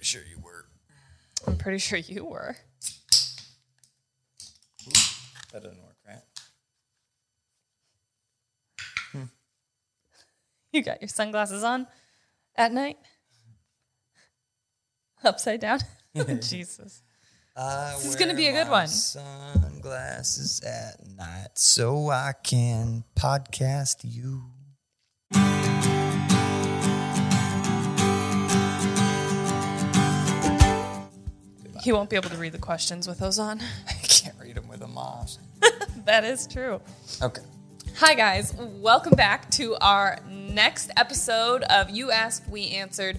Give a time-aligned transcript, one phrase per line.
[0.00, 0.64] pretty sure you were.
[1.46, 2.56] I'm pretty sure you were.
[5.52, 6.22] That doesn't work, right?
[9.12, 9.22] Hmm.
[10.72, 11.86] You got your sunglasses on
[12.56, 12.96] at night?
[15.22, 15.80] Upside down?
[16.16, 17.02] Oh, Jesus.
[17.56, 18.88] I This is gonna be a good one.
[18.88, 24.42] Sunglasses at night so I can podcast you.
[31.82, 33.60] He won't be able to read the questions with those on.
[33.88, 35.38] I can't read them with a mouse.
[36.04, 36.80] that is true.
[37.22, 37.42] Okay.
[37.96, 38.54] Hi, guys.
[38.54, 43.18] Welcome back to our next episode of You Asked, We Answered.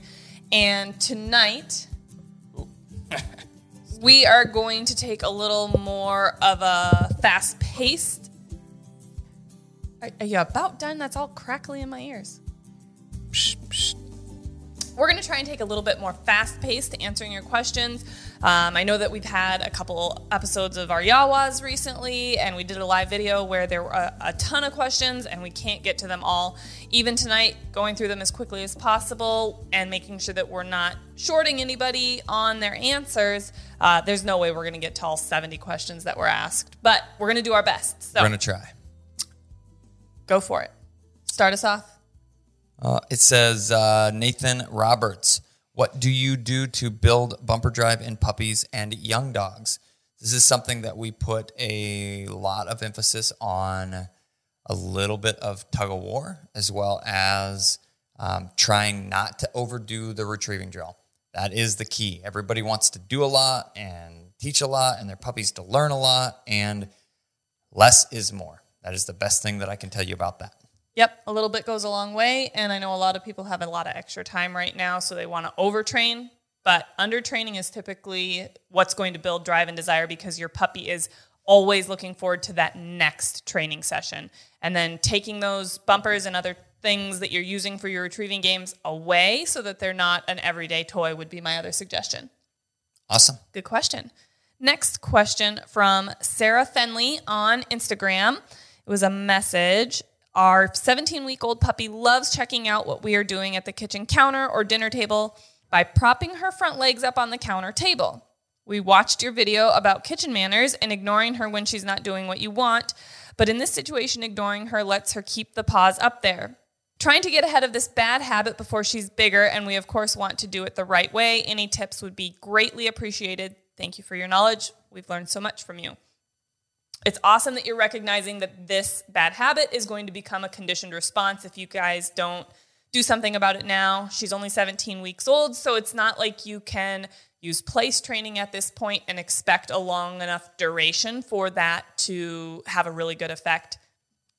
[0.51, 1.87] And tonight,
[2.55, 2.67] oh.
[3.99, 8.31] we are going to take a little more of a fast paced.
[10.03, 10.99] Are, are you about done?
[10.99, 12.41] That's all crackly in my ears.
[13.31, 13.95] Psh, psh.
[14.95, 17.41] We're going to try and take a little bit more fast paced to answering your
[17.41, 18.05] questions.
[18.43, 22.63] Um, I know that we've had a couple episodes of our Yawas recently, and we
[22.63, 25.83] did a live video where there were a, a ton of questions, and we can't
[25.83, 26.57] get to them all.
[26.89, 30.95] Even tonight, going through them as quickly as possible and making sure that we're not
[31.15, 33.53] shorting anybody on their answers.
[33.79, 36.75] Uh, there's no way we're going to get to all 70 questions that were asked,
[36.81, 38.01] but we're going to do our best.
[38.01, 38.73] So We're going to try.
[40.25, 40.71] go for it.
[41.25, 41.87] Start us off.
[42.81, 45.41] Uh, it says uh, Nathan Roberts.
[45.73, 49.79] What do you do to build bumper drive in puppies and young dogs?
[50.19, 54.07] This is something that we put a lot of emphasis on
[54.65, 57.79] a little bit of tug of war, as well as
[58.19, 60.97] um, trying not to overdo the retrieving drill.
[61.33, 62.21] That is the key.
[62.23, 65.91] Everybody wants to do a lot and teach a lot, and their puppies to learn
[65.91, 66.89] a lot, and
[67.71, 68.61] less is more.
[68.83, 70.60] That is the best thing that I can tell you about that.
[70.95, 72.51] Yep, a little bit goes a long way.
[72.53, 74.99] And I know a lot of people have a lot of extra time right now,
[74.99, 76.29] so they want to overtrain.
[76.63, 81.09] But undertraining is typically what's going to build drive and desire because your puppy is
[81.45, 84.29] always looking forward to that next training session.
[84.61, 88.75] And then taking those bumpers and other things that you're using for your retrieving games
[88.83, 92.29] away so that they're not an everyday toy would be my other suggestion.
[93.09, 93.37] Awesome.
[93.53, 94.11] Good question.
[94.59, 98.37] Next question from Sarah Fenley on Instagram.
[98.37, 100.03] It was a message.
[100.33, 104.05] Our 17 week old puppy loves checking out what we are doing at the kitchen
[104.05, 105.37] counter or dinner table
[105.69, 108.25] by propping her front legs up on the counter table.
[108.65, 112.39] We watched your video about kitchen manners and ignoring her when she's not doing what
[112.39, 112.93] you want,
[113.35, 116.57] but in this situation, ignoring her lets her keep the paws up there.
[116.97, 120.15] Trying to get ahead of this bad habit before she's bigger, and we of course
[120.15, 121.41] want to do it the right way.
[121.43, 123.55] Any tips would be greatly appreciated.
[123.75, 124.71] Thank you for your knowledge.
[124.91, 125.97] We've learned so much from you.
[127.05, 130.93] It's awesome that you're recognizing that this bad habit is going to become a conditioned
[130.93, 132.45] response if you guys don't
[132.91, 134.07] do something about it now.
[134.09, 137.07] She's only 17 weeks old, so it's not like you can
[137.41, 142.61] use place training at this point and expect a long enough duration for that to
[142.67, 143.79] have a really good effect.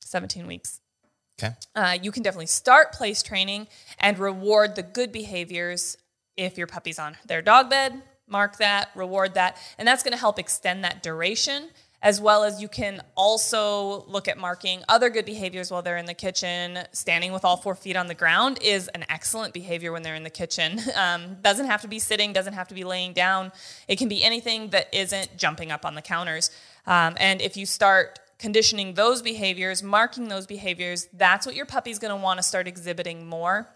[0.01, 0.81] 17 weeks.
[1.43, 1.55] Okay.
[1.75, 3.67] Uh, you can definitely start place training
[3.99, 5.97] and reward the good behaviors
[6.37, 8.03] if your puppy's on their dog bed.
[8.29, 11.71] Mark that, reward that, and that's going to help extend that duration.
[12.03, 16.07] As well as you can also look at marking other good behaviors while they're in
[16.07, 16.81] the kitchen.
[16.93, 20.25] Standing with all four feet on the ground is an excellent behavior when they're in
[20.25, 20.81] the kitchen.
[21.03, 23.51] Um, doesn't have to be sitting, doesn't have to be laying down.
[23.89, 26.51] It can be anything that isn't jumping up on the counters.
[26.87, 32.01] Um, and if you start conditioning those behaviors, marking those behaviors, that's what your puppy's
[32.03, 33.69] want to start exhibiting more.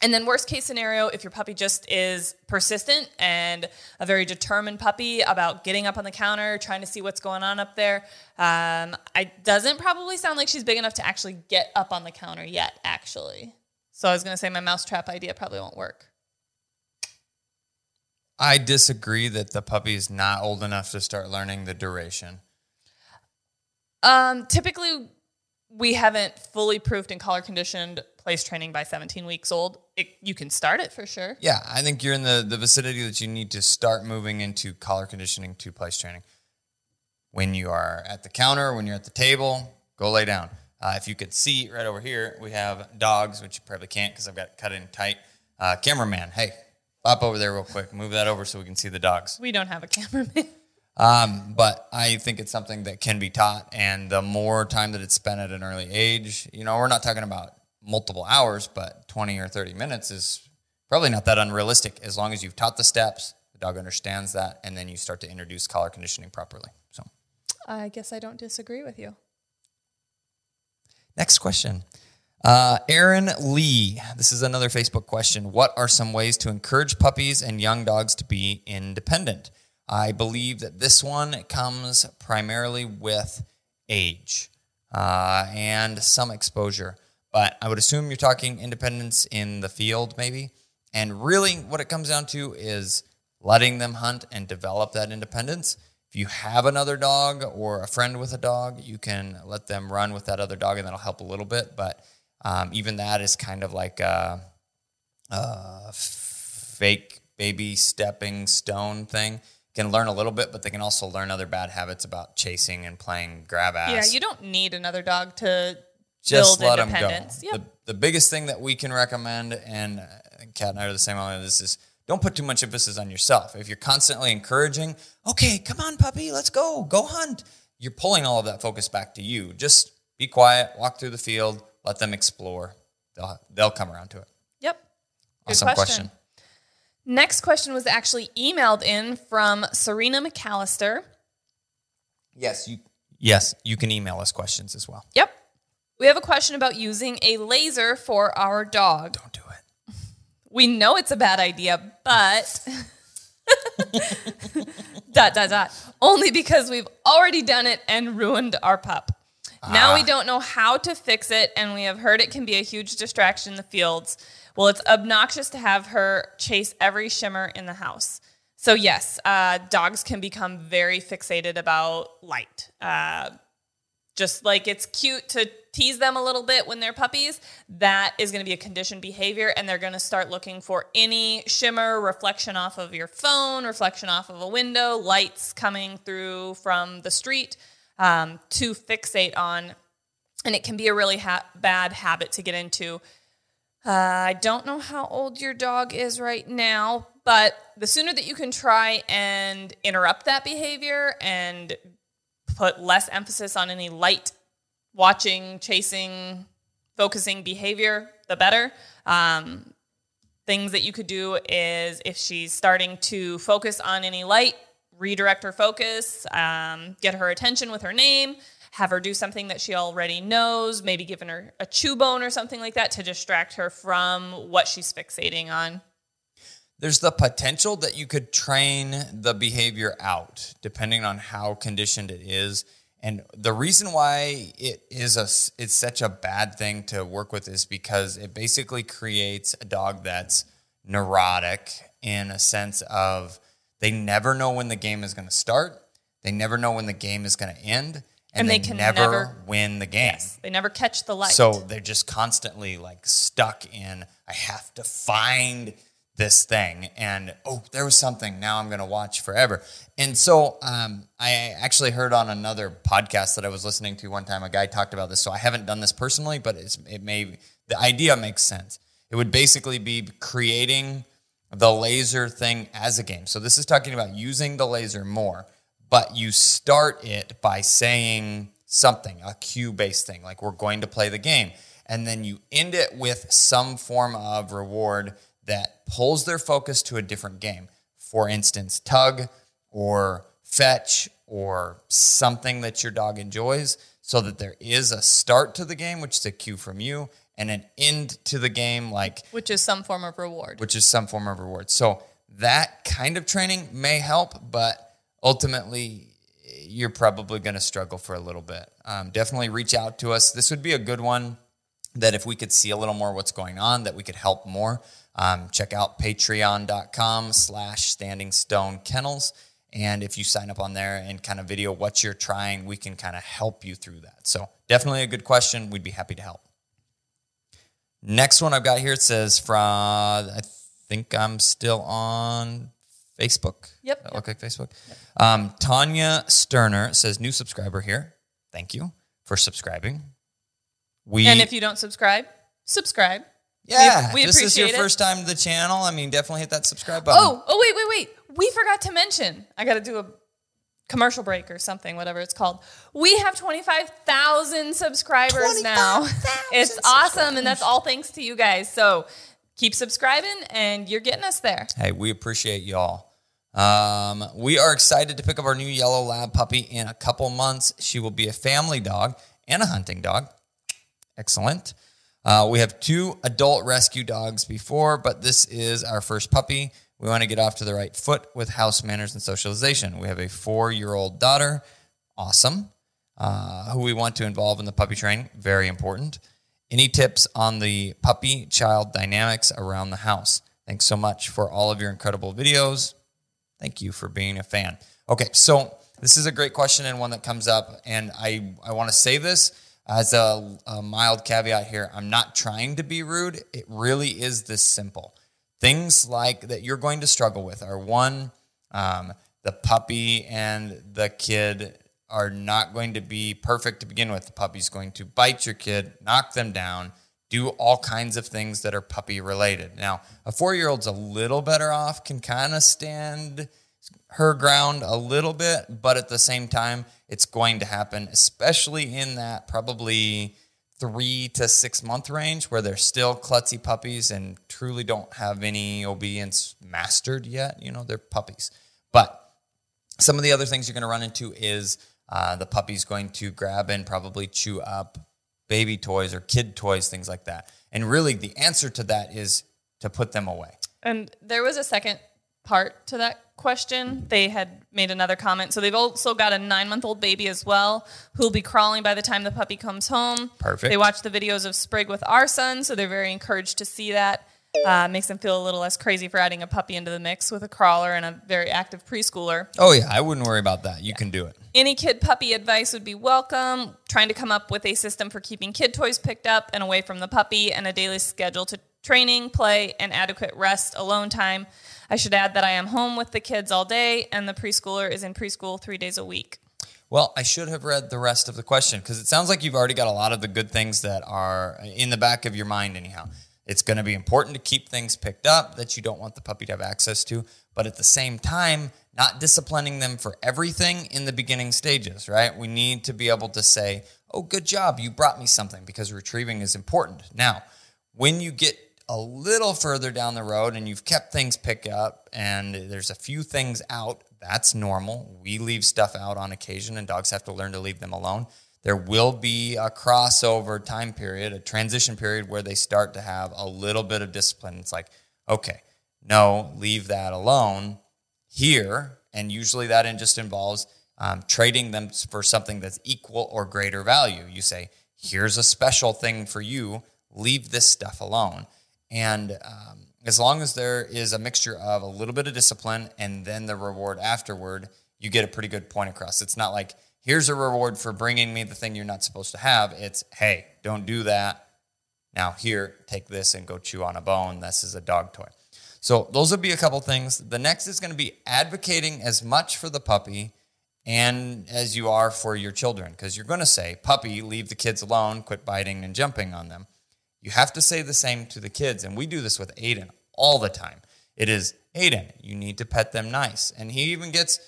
[0.00, 4.78] And then, worst case scenario, if your puppy just is persistent and a very determined
[4.78, 8.04] puppy about getting up on the counter, trying to see what's going on up there,
[8.38, 12.12] um, it doesn't probably sound like she's big enough to actually get up on the
[12.12, 13.54] counter yet, actually.
[13.90, 16.06] So I was going to say my mousetrap idea probably won't work.
[18.38, 22.38] I disagree that the puppy is not old enough to start learning the duration.
[24.04, 25.08] Um, typically,
[25.70, 29.78] we haven't fully proofed and collar conditioned place training by 17 weeks old.
[29.96, 31.36] It, you can start it for sure.
[31.40, 34.74] Yeah, I think you're in the, the vicinity that you need to start moving into
[34.74, 36.22] collar conditioning to place training.
[37.30, 40.50] When you are at the counter, when you're at the table, go lay down.
[40.80, 44.12] Uh, if you could see right over here, we have dogs, which you probably can't
[44.12, 45.16] because I've got it cut in tight.
[45.58, 46.52] Uh, cameraman, hey,
[47.04, 47.92] pop over there real quick.
[47.92, 49.38] Move that over so we can see the dogs.
[49.40, 50.46] We don't have a cameraman.
[50.98, 55.00] Um, but I think it's something that can be taught, and the more time that
[55.00, 57.50] it's spent at an early age, you know, we're not talking about
[57.82, 60.48] multiple hours, but 20 or 30 minutes is
[60.88, 64.58] probably not that unrealistic as long as you've taught the steps, the dog understands that,
[64.64, 66.70] and then you start to introduce collar conditioning properly.
[66.90, 67.04] So,
[67.68, 69.14] I guess I don't disagree with you.
[71.16, 71.84] next question.
[72.44, 75.52] Uh, Aaron Lee, this is another Facebook question.
[75.52, 79.50] What are some ways to encourage puppies and young dogs to be independent?
[79.88, 83.44] I believe that this one comes primarily with
[83.88, 84.50] age
[84.94, 86.96] uh, and some exposure.
[87.32, 90.50] But I would assume you're talking independence in the field, maybe.
[90.92, 93.02] And really, what it comes down to is
[93.40, 95.76] letting them hunt and develop that independence.
[96.10, 99.92] If you have another dog or a friend with a dog, you can let them
[99.92, 101.76] run with that other dog, and that'll help a little bit.
[101.76, 102.02] But
[102.44, 104.40] um, even that is kind of like a,
[105.30, 109.40] a fake baby stepping stone thing.
[109.78, 112.84] Can learn a little bit, but they can also learn other bad habits about chasing
[112.84, 113.92] and playing grab ass.
[113.92, 115.78] Yeah, you don't need another dog to
[116.20, 116.96] just build let them go.
[116.96, 117.44] independence.
[117.44, 117.52] Yep.
[117.52, 120.00] The, the biggest thing that we can recommend, and
[120.54, 121.78] Kat and I are the same on this, is
[122.08, 123.54] don't put too much emphasis on yourself.
[123.54, 124.96] If you're constantly encouraging,
[125.28, 127.44] okay, come on, puppy, let's go, go hunt,
[127.78, 129.52] you're pulling all of that focus back to you.
[129.52, 132.74] Just be quiet, walk through the field, let them explore.
[133.14, 134.28] They'll, they'll come around to it.
[134.58, 134.82] Yep.
[135.46, 136.10] Good Awesome question.
[137.10, 141.00] Next question was actually emailed in from Serena McAllister.
[142.34, 142.76] Yes, you.
[143.18, 145.06] Yes, you can email us questions as well.
[145.14, 145.32] Yep.
[145.98, 149.14] We have a question about using a laser for our dog.
[149.14, 149.94] Don't do it.
[150.50, 152.66] We know it's a bad idea, but
[155.12, 155.72] dot dot dot.
[156.00, 159.12] Only because we've already done it and ruined our pup.
[159.70, 160.06] Now we ah.
[160.06, 162.96] don't know how to fix it, and we have heard it can be a huge
[162.96, 164.16] distraction in the fields.
[164.58, 168.20] Well, it's obnoxious to have her chase every shimmer in the house.
[168.56, 172.68] So yes, uh, dogs can become very fixated about light.
[172.80, 173.30] Uh,
[174.16, 178.32] just like it's cute to tease them a little bit when they're puppies, that is
[178.32, 182.00] going to be a conditioned behavior, and they're going to start looking for any shimmer,
[182.00, 187.12] reflection off of your phone, reflection off of a window, lights coming through from the
[187.12, 187.56] street
[188.00, 189.76] um, to fixate on.
[190.44, 193.00] And it can be a really ha- bad habit to get into.
[193.86, 198.26] Uh, I don't know how old your dog is right now, but the sooner that
[198.26, 201.76] you can try and interrupt that behavior and
[202.56, 204.32] put less emphasis on any light
[204.94, 206.44] watching, chasing,
[206.96, 208.72] focusing behavior, the better.
[209.06, 209.72] Um,
[210.46, 214.54] things that you could do is if she's starting to focus on any light,
[214.98, 218.36] redirect her focus, um, get her attention with her name,
[218.78, 222.30] have her do something that she already knows, maybe giving her a chew bone or
[222.30, 225.80] something like that to distract her from what she's fixating on.
[226.78, 232.20] There's the potential that you could train the behavior out depending on how conditioned it
[232.22, 232.64] is.
[233.02, 235.22] And the reason why it is a
[235.60, 240.04] it's such a bad thing to work with is because it basically creates a dog
[240.04, 240.44] that's
[240.84, 241.68] neurotic
[242.00, 243.40] in a sense of
[243.80, 245.82] they never know when the game is going to start,
[246.22, 248.04] they never know when the game is going to end,
[248.34, 250.12] and, And they, they can never, never- win the game.
[250.12, 251.32] Yes, They never catch the light.
[251.32, 255.72] So they're just constantly like stuck in, I have to find
[256.16, 256.88] this thing.
[256.96, 258.40] And oh, there was something.
[258.40, 259.62] Now I'm going to watch forever.
[259.96, 264.24] And so um, I actually heard on another podcast that I was listening to one
[264.24, 265.20] time, a guy talked about this.
[265.20, 267.38] So I haven't done this personally, but it's, it may,
[267.68, 268.80] the idea makes sense.
[269.10, 271.04] It would basically be creating
[271.56, 273.26] the laser thing as a game.
[273.26, 275.46] So this is talking about using the laser more,
[275.90, 280.86] but you start it by saying something, a cue based thing, like we're going to
[280.86, 281.52] play the game.
[281.86, 285.14] And then you end it with some form of reward
[285.46, 287.68] that pulls their focus to a different game.
[287.96, 289.28] For instance, tug
[289.70, 295.64] or fetch or something that your dog enjoys so that there is a start to
[295.64, 299.26] the game, which is a cue from you, and an end to the game, like
[299.30, 300.60] which is some form of reward.
[300.60, 301.70] which is some form of reward.
[301.70, 302.02] So
[302.38, 304.87] that kind of training may help, but
[305.22, 306.08] ultimately
[306.68, 308.70] you're probably going to struggle for a little bit.
[308.84, 310.32] Um, definitely reach out to us.
[310.32, 311.38] This would be a good one
[311.94, 314.46] that if we could see a little more what's going on, that we could help
[314.46, 314.82] more.
[315.14, 319.32] Um, check out patreon.com slash standing stone kennels.
[319.72, 322.76] And if you sign up on there and kind of video what you're trying, we
[322.76, 324.26] can kind of help you through that.
[324.26, 325.70] So definitely a good question.
[325.70, 326.40] We'd be happy to help.
[328.02, 330.40] Next one I've got here it says from I
[330.88, 332.70] think I'm still on
[333.18, 333.72] Facebook.
[333.82, 334.70] Yep, That look like Facebook.
[335.18, 338.14] Um, Tanya Sterner says new subscriber here.
[338.52, 338.92] Thank you
[339.24, 340.02] for subscribing.
[341.04, 342.26] We and if you don't subscribe,
[342.64, 343.22] subscribe.
[343.64, 344.74] yeah, we if this is your it.
[344.74, 345.78] first time to the channel.
[345.78, 347.20] I mean, definitely hit that subscribe button.
[347.22, 348.36] Oh, oh wait, wait, wait.
[348.36, 349.46] We forgot to mention.
[349.56, 350.06] I got to do a
[350.88, 352.60] commercial break or something, whatever it's called.
[352.94, 355.98] We have 25,000 subscribers now.
[355.98, 358.72] 25,000 It's awesome and that's all thanks to you guys.
[358.72, 359.06] So,
[359.56, 361.66] keep subscribing and you're getting us there.
[361.76, 363.07] Hey, we appreciate y'all.
[363.54, 367.28] Um, we are excited to pick up our new yellow lab puppy in a couple
[367.30, 367.72] months.
[367.78, 370.28] She will be a family dog and a hunting dog.
[371.16, 371.74] Excellent.
[372.24, 376.72] Uh, we have two adult rescue dogs before, but this is our first puppy.
[377.00, 379.98] We want to get off to the right foot with house manners and socialization.
[379.98, 381.62] We have a four year old daughter,
[382.16, 382.70] awesome,
[383.16, 386.18] uh, who we want to involve in the puppy training, very important.
[386.70, 390.42] Any tips on the puppy child dynamics around the house?
[390.66, 392.94] Thanks so much for all of your incredible videos.
[393.60, 394.78] Thank you for being a fan.
[395.08, 398.72] Okay, so this is a great question and one that comes up, and I, I
[398.72, 399.52] want to say this
[399.86, 401.90] as a, a mild caveat here.
[401.92, 403.42] I'm not trying to be rude.
[403.52, 405.14] It really is this simple.
[405.60, 408.30] Things like that you're going to struggle with are one,
[408.70, 409.12] um,
[409.42, 411.78] the puppy and the kid
[412.10, 414.26] are not going to be perfect to begin with.
[414.26, 416.92] The puppy's going to bite your kid, knock them down,
[417.30, 419.76] do all kinds of things that are puppy related.
[419.76, 423.48] Now, a four year old's a little better off, can kind of stand
[424.12, 428.94] her ground a little bit, but at the same time, it's going to happen, especially
[428.94, 430.36] in that probably
[430.80, 435.84] three to six month range where they're still klutzy puppies and truly don't have any
[435.84, 437.60] obedience mastered yet.
[437.62, 438.50] You know, they're puppies.
[438.92, 439.20] But
[439.98, 443.10] some of the other things you're going to run into is uh, the puppy's going
[443.10, 444.98] to grab and probably chew up
[445.48, 447.50] baby toys or kid toys, things like that.
[447.72, 449.44] And really, the answer to that is
[449.80, 450.50] to put them away.
[450.82, 451.98] And there was a second
[452.44, 454.06] part to that question.
[454.08, 455.52] They had made another comment.
[455.52, 458.94] So they've also got a nine month old baby as well who'll be crawling by
[458.94, 460.30] the time the puppy comes home.
[460.38, 460.70] Perfect.
[460.70, 463.92] They watch the videos of Sprig with our son, so they're very encouraged to see
[463.92, 464.26] that.
[464.66, 467.30] Uh, makes them feel a little less crazy for adding a puppy into the mix
[467.30, 469.48] with a crawler and a very active preschooler.
[469.58, 470.82] Oh, yeah, I wouldn't worry about that.
[470.82, 471.36] You can do it.
[471.54, 473.76] Any kid puppy advice would be welcome.
[473.88, 476.82] Trying to come up with a system for keeping kid toys picked up and away
[476.82, 481.46] from the puppy and a daily schedule to training, play, and adequate rest, alone time.
[481.90, 484.90] I should add that I am home with the kids all day and the preschooler
[484.90, 486.38] is in preschool three days a week.
[486.90, 489.54] Well, I should have read the rest of the question because it sounds like you've
[489.54, 492.46] already got a lot of the good things that are in the back of your
[492.46, 493.08] mind, anyhow.
[493.48, 496.20] It's going to be important to keep things picked up that you don't want the
[496.20, 497.24] puppy to have access to,
[497.54, 502.36] but at the same time, not disciplining them for everything in the beginning stages, right?
[502.36, 505.94] We need to be able to say, oh, good job, you brought me something because
[505.94, 507.02] retrieving is important.
[507.14, 507.42] Now,
[507.94, 512.08] when you get a little further down the road and you've kept things pick up
[512.12, 515.18] and there's a few things out, that's normal.
[515.22, 518.26] We leave stuff out on occasion and dogs have to learn to leave them alone
[518.62, 523.32] there will be a crossover time period, a transition period where they start to have
[523.34, 524.58] a little bit of discipline.
[524.58, 524.88] It's like,
[525.28, 525.62] okay,
[526.02, 527.78] no, leave that alone
[528.28, 528.98] here.
[529.12, 530.66] And usually that just involves
[530.98, 534.24] um, trading them for something that's equal or greater value.
[534.30, 538.46] You say, here's a special thing for you, leave this stuff alone.
[538.90, 542.90] And um, as long as there is a mixture of a little bit of discipline
[542.98, 546.20] and then the reward afterward, you get a pretty good point across.
[546.22, 546.72] It's not like,
[547.08, 549.72] here's a reward for bringing me the thing you're not supposed to have.
[549.72, 551.48] It's, hey, don't do that.
[552.14, 554.40] Now, here, take this and go chew on a bone.
[554.40, 555.28] This is a dog toy.
[555.80, 557.16] So, those would be a couple things.
[557.16, 560.32] The next is going to be advocating as much for the puppy
[560.84, 564.54] and as you are for your children, because you're going to say, puppy, leave the
[564.54, 566.66] kids alone, quit biting and jumping on them.
[567.22, 568.84] You have to say the same to the kids.
[568.84, 570.82] And we do this with Aiden all the time.
[571.16, 573.50] It is, Aiden, you need to pet them nice.
[573.50, 574.40] And he even gets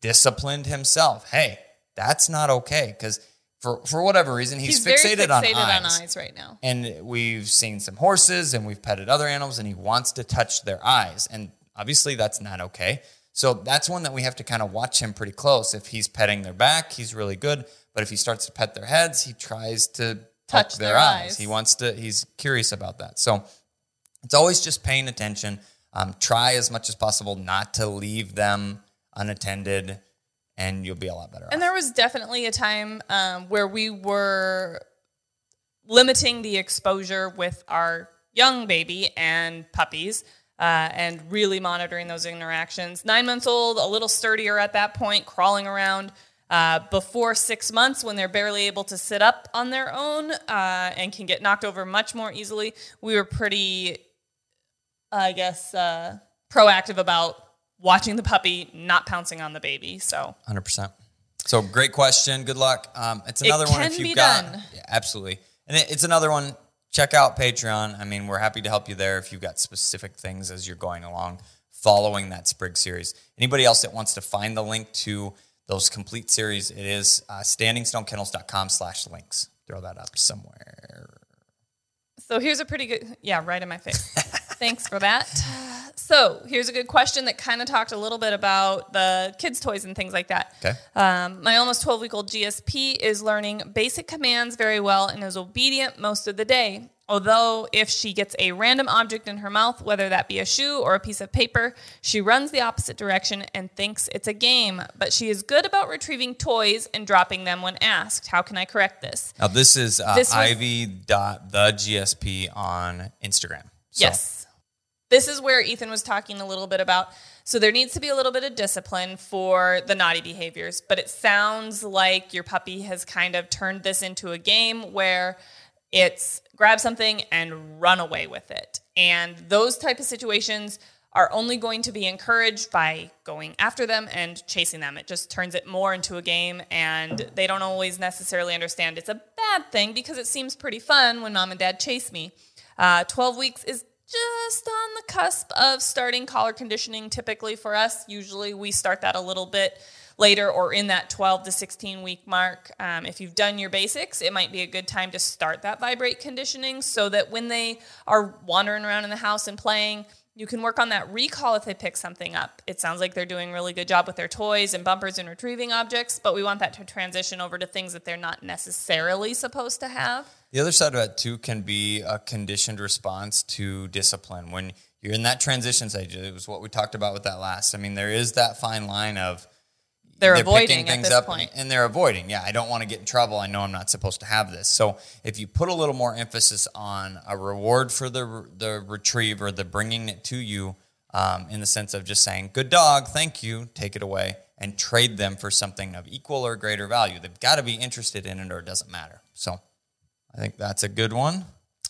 [0.00, 1.30] disciplined himself.
[1.30, 1.60] Hey,
[2.00, 3.20] that's not okay because
[3.60, 5.94] for for whatever reason he's, he's fixated, fixated on, eyes.
[5.94, 6.58] on eyes right now.
[6.62, 10.64] And we've seen some horses and we've petted other animals and he wants to touch
[10.64, 13.02] their eyes and obviously that's not okay.
[13.32, 15.74] So that's one that we have to kind of watch him pretty close.
[15.74, 17.64] If he's petting their back, he's really good,
[17.94, 21.32] but if he starts to pet their heads, he tries to touch, their, their eyes.
[21.32, 21.38] eyes.
[21.38, 23.18] He wants to he's curious about that.
[23.18, 23.44] So
[24.24, 25.60] it's always just paying attention.
[25.92, 28.80] Um, try as much as possible not to leave them
[29.16, 30.00] unattended
[30.60, 31.46] and you'll be a lot better.
[31.50, 31.60] And off.
[31.60, 34.80] there was definitely a time um, where we were
[35.86, 40.22] limiting the exposure with our young baby and puppies.
[40.58, 43.06] Uh, and really monitoring those interactions.
[43.06, 46.12] Nine months old, a little sturdier at that point, crawling around.
[46.50, 50.92] Uh, before six months, when they're barely able to sit up on their own uh,
[50.98, 53.96] and can get knocked over much more easily, we were pretty,
[55.10, 56.18] I guess, uh,
[56.52, 57.36] proactive about
[57.80, 59.98] watching the puppy, not pouncing on the baby.
[59.98, 60.92] So 100%.
[61.46, 62.44] So great question.
[62.44, 62.88] Good luck.
[62.94, 64.44] Um, it's another it one if you've got
[64.74, 66.54] yeah, absolutely, and it, it's another one.
[66.92, 67.98] Check out Patreon.
[68.00, 70.76] I mean, we're happy to help you there if you've got specific things as you're
[70.76, 73.14] going along, following that Sprig series.
[73.38, 75.32] Anybody else that wants to find the link to
[75.68, 79.48] those complete series, it is uh, standingstonekennels.com slash links.
[79.66, 81.16] Throw that up somewhere.
[82.18, 84.14] So here's a pretty good, yeah, right in my face.
[84.60, 85.26] Thanks for that.
[85.96, 89.58] So here's a good question that kind of talked a little bit about the kids'
[89.60, 90.54] toys and things like that.
[90.64, 90.76] Okay.
[90.96, 95.36] Um, my almost 12 week old GSP is learning basic commands very well and is
[95.36, 96.90] obedient most of the day.
[97.08, 100.80] Although, if she gets a random object in her mouth, whether that be a shoe
[100.80, 104.80] or a piece of paper, she runs the opposite direction and thinks it's a game.
[104.96, 108.28] But she is good about retrieving toys and dropping them when asked.
[108.28, 109.32] How can I correct this?
[109.40, 113.64] Now this is uh, This was- Ivy dot the GSP on Instagram.
[113.90, 114.39] So, Yes.
[115.10, 117.08] This is where Ethan was talking a little bit about.
[117.44, 120.98] So there needs to be a little bit of discipline for the naughty behaviors, but
[121.00, 125.36] it sounds like your puppy has kind of turned this into a game where
[125.90, 128.80] it's grab something and run away with it.
[128.96, 130.78] And those type of situations
[131.12, 134.96] are only going to be encouraged by going after them and chasing them.
[134.96, 139.08] It just turns it more into a game and they don't always necessarily understand it's
[139.08, 142.30] a bad thing because it seems pretty fun when mom and dad chase me.
[142.78, 148.04] Uh, 12 weeks is just on the cusp of starting collar conditioning typically for us.
[148.08, 149.80] Usually we start that a little bit
[150.18, 152.72] later or in that 12 to 16 week mark.
[152.80, 155.80] Um, if you've done your basics, it might be a good time to start that
[155.80, 160.46] vibrate conditioning so that when they are wandering around in the house and playing, you
[160.46, 162.62] can work on that recall if they pick something up.
[162.66, 165.28] It sounds like they're doing a really good job with their toys and bumpers and
[165.28, 169.34] retrieving objects, but we want that to transition over to things that they're not necessarily
[169.34, 170.26] supposed to have.
[170.52, 174.50] The other side of that too can be a conditioned response to discipline.
[174.50, 177.74] When you're in that transition stage, it was what we talked about with that last.
[177.74, 179.46] I mean, there is that fine line of
[180.18, 181.50] They're, picking avoiding at this up point.
[181.54, 182.28] and they're avoiding.
[182.28, 183.38] Yeah, I don't want to get in trouble.
[183.38, 184.68] I know I'm not supposed to have this.
[184.68, 189.40] So if you put a little more emphasis on a reward for the the retrieve
[189.40, 190.74] or the bringing it to you,
[191.14, 194.76] um, in the sense of just saying "good dog, thank you," take it away, and
[194.76, 197.20] trade them for something of equal or greater value.
[197.20, 199.22] They've got to be interested in it, or it doesn't matter.
[199.32, 199.60] So
[200.34, 201.44] I think that's a good one.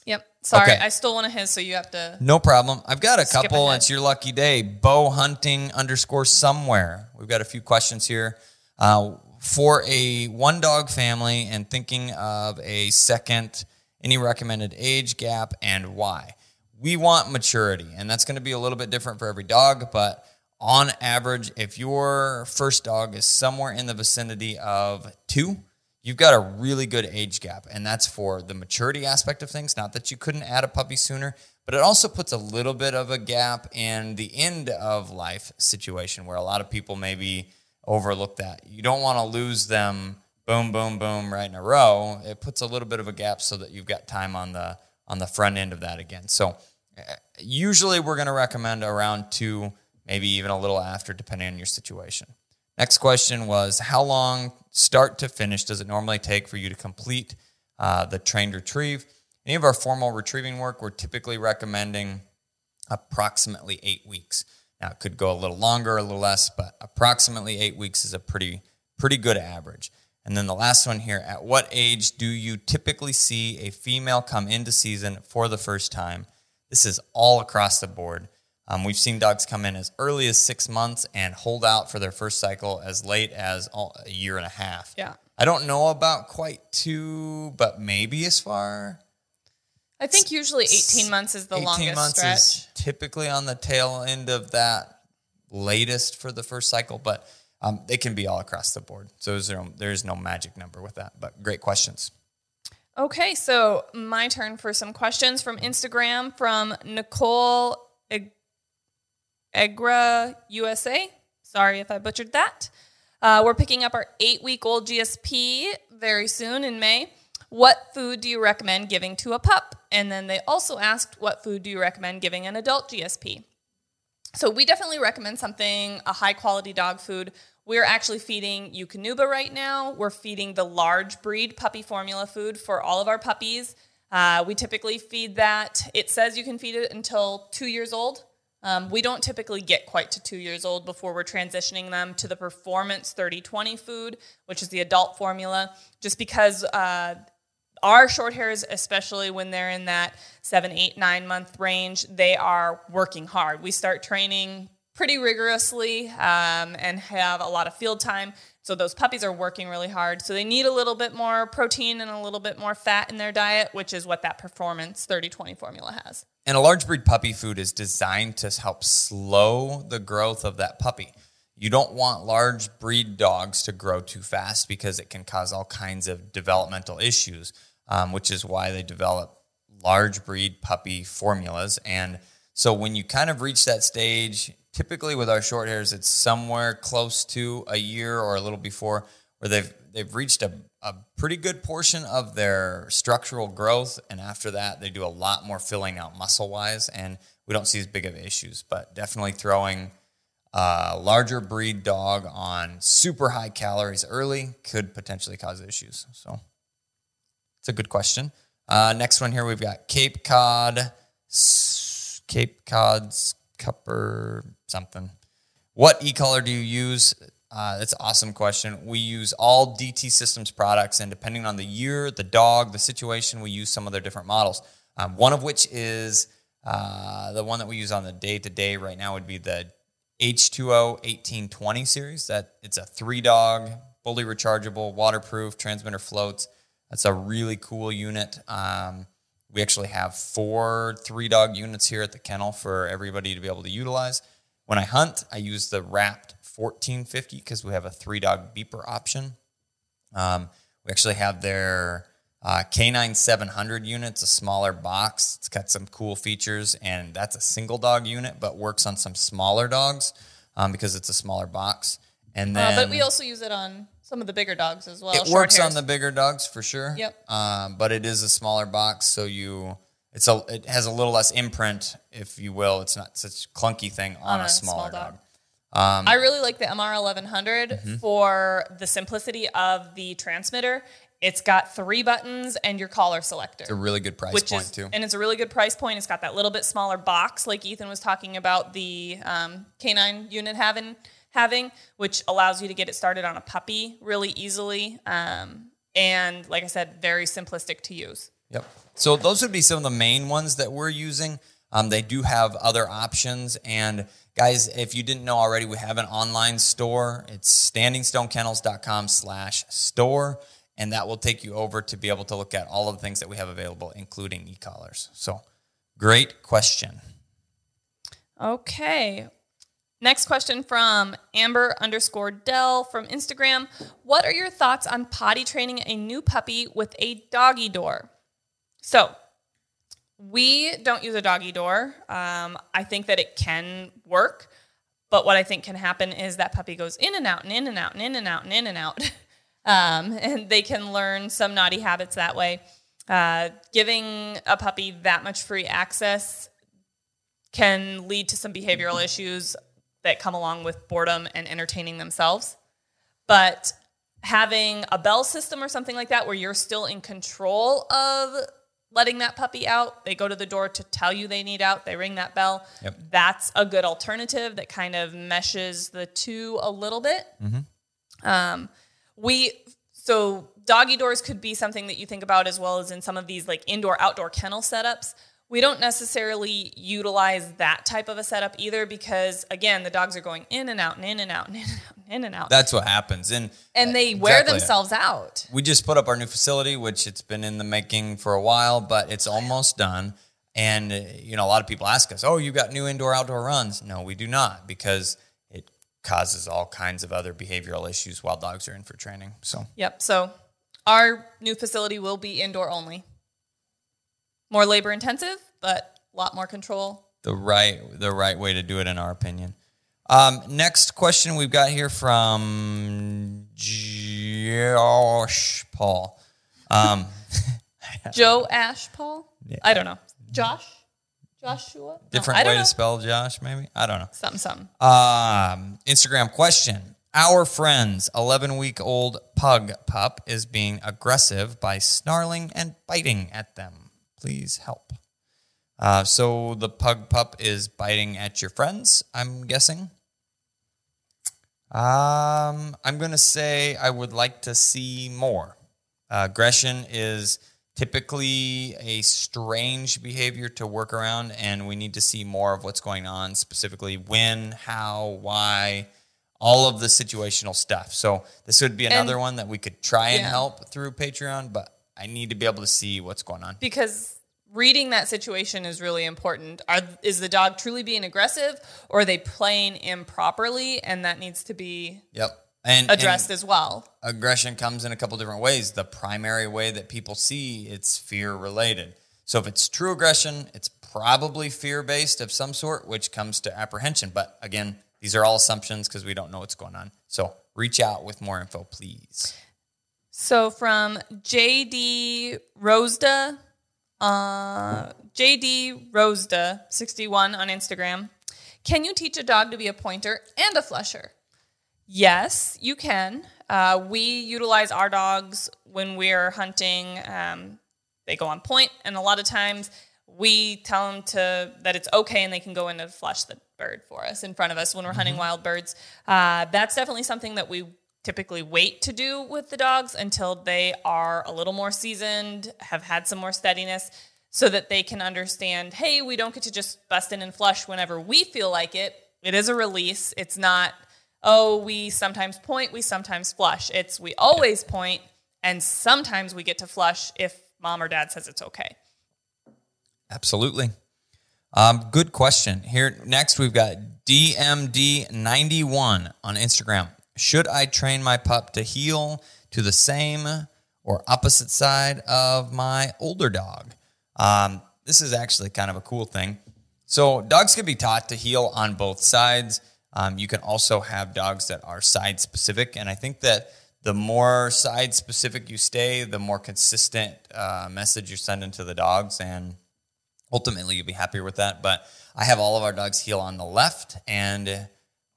[0.06, 0.26] Yep.
[0.42, 0.80] Sorry, Okay.
[0.80, 2.16] I stole one of his, so you have to.
[2.20, 2.80] No problem.
[2.86, 3.68] I've got a couple.
[3.68, 3.78] ahead.
[3.78, 4.62] It's your lucky day.
[4.62, 7.08] Bow hunting underscore somewhere.
[7.18, 8.38] We've got a few questions here.
[8.78, 13.64] Uh, for a one dog family and thinking of a second,
[14.02, 16.34] any recommended age gap and why?
[16.78, 19.90] We want maturity, and that's going to be a little bit different for every dog,
[19.92, 20.24] but
[20.58, 25.58] on average, if your first dog is somewhere in the vicinity of two,
[26.02, 29.76] you've got a really good age gap and that's for the maturity aspect of things.
[29.76, 31.34] Not that you couldn't add a puppy sooner
[31.70, 35.52] but it also puts a little bit of a gap in the end of life
[35.56, 37.50] situation where a lot of people maybe
[37.86, 38.62] overlook that.
[38.66, 40.16] You don't want to lose them
[40.48, 42.20] boom boom boom right in a row.
[42.24, 44.78] It puts a little bit of a gap so that you've got time on the
[45.06, 46.26] on the front end of that again.
[46.26, 46.56] So
[46.98, 47.02] uh,
[47.38, 49.72] usually we're going to recommend around two
[50.04, 52.34] maybe even a little after depending on your situation
[52.80, 56.74] Next question was How long, start to finish, does it normally take for you to
[56.74, 57.36] complete
[57.78, 59.04] uh, the trained retrieve?
[59.44, 62.22] Any of our formal retrieving work, we're typically recommending
[62.90, 64.46] approximately eight weeks.
[64.80, 68.14] Now, it could go a little longer, a little less, but approximately eight weeks is
[68.14, 68.62] a pretty,
[68.98, 69.92] pretty good average.
[70.24, 74.22] And then the last one here At what age do you typically see a female
[74.22, 76.24] come into season for the first time?
[76.70, 78.30] This is all across the board.
[78.70, 81.98] Um, we've seen dogs come in as early as six months and hold out for
[81.98, 84.94] their first cycle as late as all, a year and a half.
[84.96, 85.14] Yeah.
[85.36, 89.00] I don't know about quite two, but maybe as far.
[89.98, 92.36] I think usually 18 months is the 18 longest months stretch.
[92.36, 95.00] is typically on the tail end of that
[95.50, 97.28] latest for the first cycle, but
[97.60, 99.10] um, they can be all across the board.
[99.16, 102.12] So there's no, there's no magic number with that, but great questions.
[102.96, 107.76] Okay, so my turn for some questions from Instagram from Nicole
[108.10, 108.32] Eg-
[109.54, 111.10] Egra USA.
[111.42, 112.70] Sorry if I butchered that.
[113.22, 117.12] Uh, we're picking up our eight week old GSP very soon in May.
[117.50, 119.74] What food do you recommend giving to a pup?
[119.90, 123.44] And then they also asked, What food do you recommend giving an adult GSP?
[124.34, 127.32] So we definitely recommend something, a high quality dog food.
[127.66, 129.92] We're actually feeding Eukanuba right now.
[129.92, 133.74] We're feeding the large breed puppy formula food for all of our puppies.
[134.12, 135.82] Uh, we typically feed that.
[135.94, 138.24] It says you can feed it until two years old.
[138.62, 142.28] Um, we don't typically get quite to two years old before we're transitioning them to
[142.28, 145.70] the Performance 3020 food, which is the adult formula,
[146.00, 147.14] just because uh,
[147.82, 152.80] our short hairs, especially when they're in that seven, eight, nine month range, they are
[152.90, 153.62] working hard.
[153.62, 158.34] We start training pretty rigorously um, and have a lot of field time.
[158.62, 160.22] So those puppies are working really hard.
[160.22, 163.16] So they need a little bit more protein and a little bit more fat in
[163.16, 166.26] their diet, which is what that Performance 3020 formula has.
[166.44, 170.78] And a large breed puppy food is designed to help slow the growth of that
[170.78, 171.12] puppy.
[171.56, 175.66] You don't want large breed dogs to grow too fast because it can cause all
[175.66, 177.52] kinds of developmental issues,
[177.88, 179.36] um, which is why they develop
[179.82, 181.78] large breed puppy formulas.
[181.84, 182.18] And
[182.52, 186.74] So when you kind of reach that stage, typically with our short hairs, it's somewhere
[186.74, 189.06] close to a year or a little before
[189.38, 190.52] where they've they've reached a,
[190.82, 193.98] a pretty good portion of their structural growth.
[194.08, 197.66] And after that, they do a lot more filling out muscle wise, and we don't
[197.66, 198.62] see as big of issues.
[198.68, 199.90] But definitely throwing
[200.52, 206.06] a larger breed dog on super high calories early could potentially cause issues.
[206.12, 206.40] So
[207.60, 208.32] it's a good question.
[208.68, 210.92] Uh, next one here, we've got Cape Cod,
[212.28, 215.10] Cape Cod's Cupper something.
[215.74, 217.14] What e-collar do you use?
[217.52, 218.86] Uh, that's an awesome question.
[218.86, 223.40] We use all DT Systems products, and depending on the year, the dog, the situation,
[223.40, 224.62] we use some of their different models.
[224.96, 226.28] Um, one of which is
[226.64, 229.38] uh, the one that we use on the day to day right now would be
[229.38, 229.70] the
[230.20, 232.26] H2O 1820 series.
[232.28, 233.70] That it's a three dog,
[234.04, 236.48] fully rechargeable, waterproof, transmitter floats.
[236.90, 238.38] That's a really cool unit.
[238.48, 239.06] Um,
[239.52, 243.48] we actually have four three dog units here at the kennel for everybody to be
[243.48, 244.22] able to utilize.
[244.66, 248.82] When I hunt, I use the Rapt 1450 because we have a three dog beeper
[248.86, 249.34] option.
[250.14, 250.50] Um,
[250.84, 252.06] we actually have their
[252.42, 255.36] uh, K9 700 units, a smaller box.
[255.38, 259.14] It's got some cool features, and that's a single dog unit, but works on some
[259.14, 260.14] smaller dogs
[260.56, 261.98] um, because it's a smaller box.
[262.34, 265.00] And then, uh, but we also use it on some of the bigger dogs as
[265.00, 265.14] well.
[265.14, 265.68] It works hairs.
[265.68, 266.96] on the bigger dogs for sure.
[266.98, 267.30] Yep.
[267.30, 269.78] Um, but it is a smaller box, so you
[270.12, 272.80] it's a it has a little less imprint, if you will.
[272.80, 275.12] It's not such clunky thing on, on a, a, smaller small dog.
[275.12, 276.00] dog.
[276.00, 277.94] Um, I really like the MR 1100 mm-hmm.
[277.98, 280.82] for the simplicity of the transmitter.
[281.20, 283.62] It's got three buttons and your collar selector.
[283.62, 285.98] It's a really good price point is, too, and it's a really good price point.
[285.98, 290.32] It's got that little bit smaller box, like Ethan was talking about the um, K9
[290.32, 290.96] unit having
[291.30, 294.98] having, which allows you to get it started on a puppy really easily.
[295.06, 298.30] Um, and like I said, very simplistic to use.
[298.50, 298.64] Yep.
[298.94, 301.38] So those would be some of the main ones that we're using.
[301.72, 303.56] Um, they do have other options.
[303.64, 307.24] And guys, if you didn't know already, we have an online store.
[307.28, 310.40] It's standingstonekennels.com slash store.
[310.76, 313.00] And that will take you over to be able to look at all of the
[313.00, 315.10] things that we have available, including e-collars.
[315.12, 315.42] So
[315.98, 317.00] great question.
[318.40, 319.28] Okay.
[320.02, 323.68] Next question from Amber underscore Dell from Instagram.
[324.02, 328.10] What are your thoughts on potty training a new puppy with a doggy door?
[328.80, 329.14] So,
[330.16, 331.94] we don't use a doggy door.
[332.08, 334.48] Um, I think that it can work,
[335.10, 337.66] but what I think can happen is that puppy goes in and out and in
[337.66, 338.98] and out and in and out and in and out.
[339.66, 342.60] um, and they can learn some naughty habits that way.
[343.06, 346.48] Uh, giving a puppy that much free access
[347.52, 349.56] can lead to some behavioral issues
[350.04, 352.56] that come along with boredom and entertaining themselves.
[353.26, 353.72] But
[354.22, 358.44] having a bell system or something like that where you're still in control of
[358.92, 361.86] letting that puppy out, they go to the door to tell you they need out,
[361.86, 362.66] they ring that bell.
[362.82, 362.98] Yep.
[363.10, 367.24] That's a good alternative that kind of meshes the two a little bit.
[367.42, 368.28] Mm-hmm.
[368.28, 368.68] Um,
[369.16, 369.52] we
[369.92, 373.16] so doggy doors could be something that you think about as well as in some
[373.16, 375.14] of these like indoor outdoor kennel setups
[375.50, 380.20] we don't necessarily utilize that type of a setup either because again the dogs are
[380.20, 382.34] going in and out and in and out and in and out and in and
[382.34, 382.48] out.
[382.48, 383.30] That's what happens.
[383.30, 384.20] And and they uh, exactly.
[384.20, 385.46] wear themselves out.
[385.52, 388.40] We just put up our new facility which it's been in the making for a
[388.40, 390.14] while but it's almost done.
[390.54, 393.12] And uh, you know a lot of people ask us oh you got new indoor
[393.12, 393.82] outdoor runs?
[393.82, 395.16] No we do not because
[395.50, 395.68] it
[396.04, 399.66] causes all kinds of other behavioral issues while dogs are in for training so.
[399.76, 400.30] Yep so
[400.86, 403.04] our new facility will be indoor only
[404.50, 407.06] more labor intensive, but a lot more control.
[407.22, 409.54] The right, the right way to do it, in our opinion.
[410.08, 414.04] Um, next question we've got here from Josh
[415.72, 416.20] Paul.
[416.70, 417.06] Um,
[418.12, 419.32] Joe Ash Paul.
[419.46, 419.58] Yeah.
[419.62, 419.98] I don't know.
[420.32, 420.66] Josh.
[421.40, 421.98] Joshua.
[422.10, 422.62] Different no, way know.
[422.62, 423.68] to spell Josh, maybe.
[423.74, 424.08] I don't know.
[424.12, 424.68] Something, something.
[424.80, 426.96] Um, Instagram question.
[427.14, 433.56] Our friend's 11 week old pug pup is being aggressive by snarling and biting at
[433.56, 433.79] them.
[434.20, 434.92] Please help.
[435.78, 439.90] Uh, so the pug pup is biting at your friends, I'm guessing.
[441.72, 445.56] Um, I'm going to say I would like to see more.
[446.10, 447.38] Uh, aggression is
[447.76, 452.80] typically a strange behavior to work around, and we need to see more of what's
[452.80, 455.86] going on, specifically when, how, why,
[456.40, 457.94] all of the situational stuff.
[457.94, 460.28] So this would be another and, one that we could try and yeah.
[460.28, 463.56] help through Patreon, but I need to be able to see what's going on.
[463.60, 464.16] Because
[464.52, 466.62] reading that situation is really important.
[466.68, 468.58] Are, is the dog truly being aggressive
[468.88, 470.82] or are they playing improperly?
[470.82, 472.30] And that needs to be yep.
[472.64, 473.86] and, addressed and as well.
[474.02, 475.72] Aggression comes in a couple different ways.
[475.72, 478.94] The primary way that people see it's fear related.
[479.24, 483.56] So if it's true aggression, it's probably fear based of some sort, which comes to
[483.56, 484.10] apprehension.
[484.12, 486.90] But again, these are all assumptions because we don't know what's going on.
[487.06, 489.36] So reach out with more info, please.
[490.22, 493.38] So from JD Rosda,
[494.02, 498.10] uh, JD Rosda, 61 on Instagram.
[498.62, 501.12] Can you teach a dog to be a pointer and a flusher?
[501.86, 503.22] Yes, you can.
[503.48, 506.98] Uh, we utilize our dogs when we're hunting.
[507.08, 507.58] Um,
[508.06, 509.70] they go on point, and a lot of times
[510.06, 513.38] we tell them to that it's okay, and they can go in and flush the
[513.58, 515.74] bird for us in front of us when we're hunting wild birds.
[516.06, 517.64] Uh, that's definitely something that we
[518.02, 522.82] typically wait to do with the dogs until they are a little more seasoned, have
[522.82, 523.90] had some more steadiness,
[524.30, 527.68] so that they can understand hey, we don't get to just bust in and flush
[527.68, 528.94] whenever we feel like it.
[529.22, 530.14] It is a release.
[530.16, 530.72] It's not,
[531.22, 533.70] oh, we sometimes point, we sometimes flush.
[533.74, 535.02] It's we always point,
[535.42, 538.76] and sometimes we get to flush if mom or dad says it's okay.
[540.10, 540.70] Absolutely.
[541.52, 542.62] Um, good question.
[542.62, 546.88] Here next, we've got DMD91 on Instagram.
[547.20, 550.26] Should I train my pup to heel to the same
[550.82, 553.74] or opposite side of my older dog?
[554.16, 556.38] Um, this is actually kind of a cool thing.
[556.86, 559.60] So, dogs can be taught to heel on both sides.
[559.92, 562.74] Um, you can also have dogs that are side specific.
[562.74, 563.50] And I think that
[563.82, 568.74] the more side specific you stay, the more consistent uh, message you're sending to the
[568.74, 569.20] dogs.
[569.20, 569.56] And
[570.32, 571.62] ultimately, you'll be happier with that.
[571.62, 571.84] But
[572.16, 573.98] I have all of our dogs heel on the left.
[574.08, 574.68] And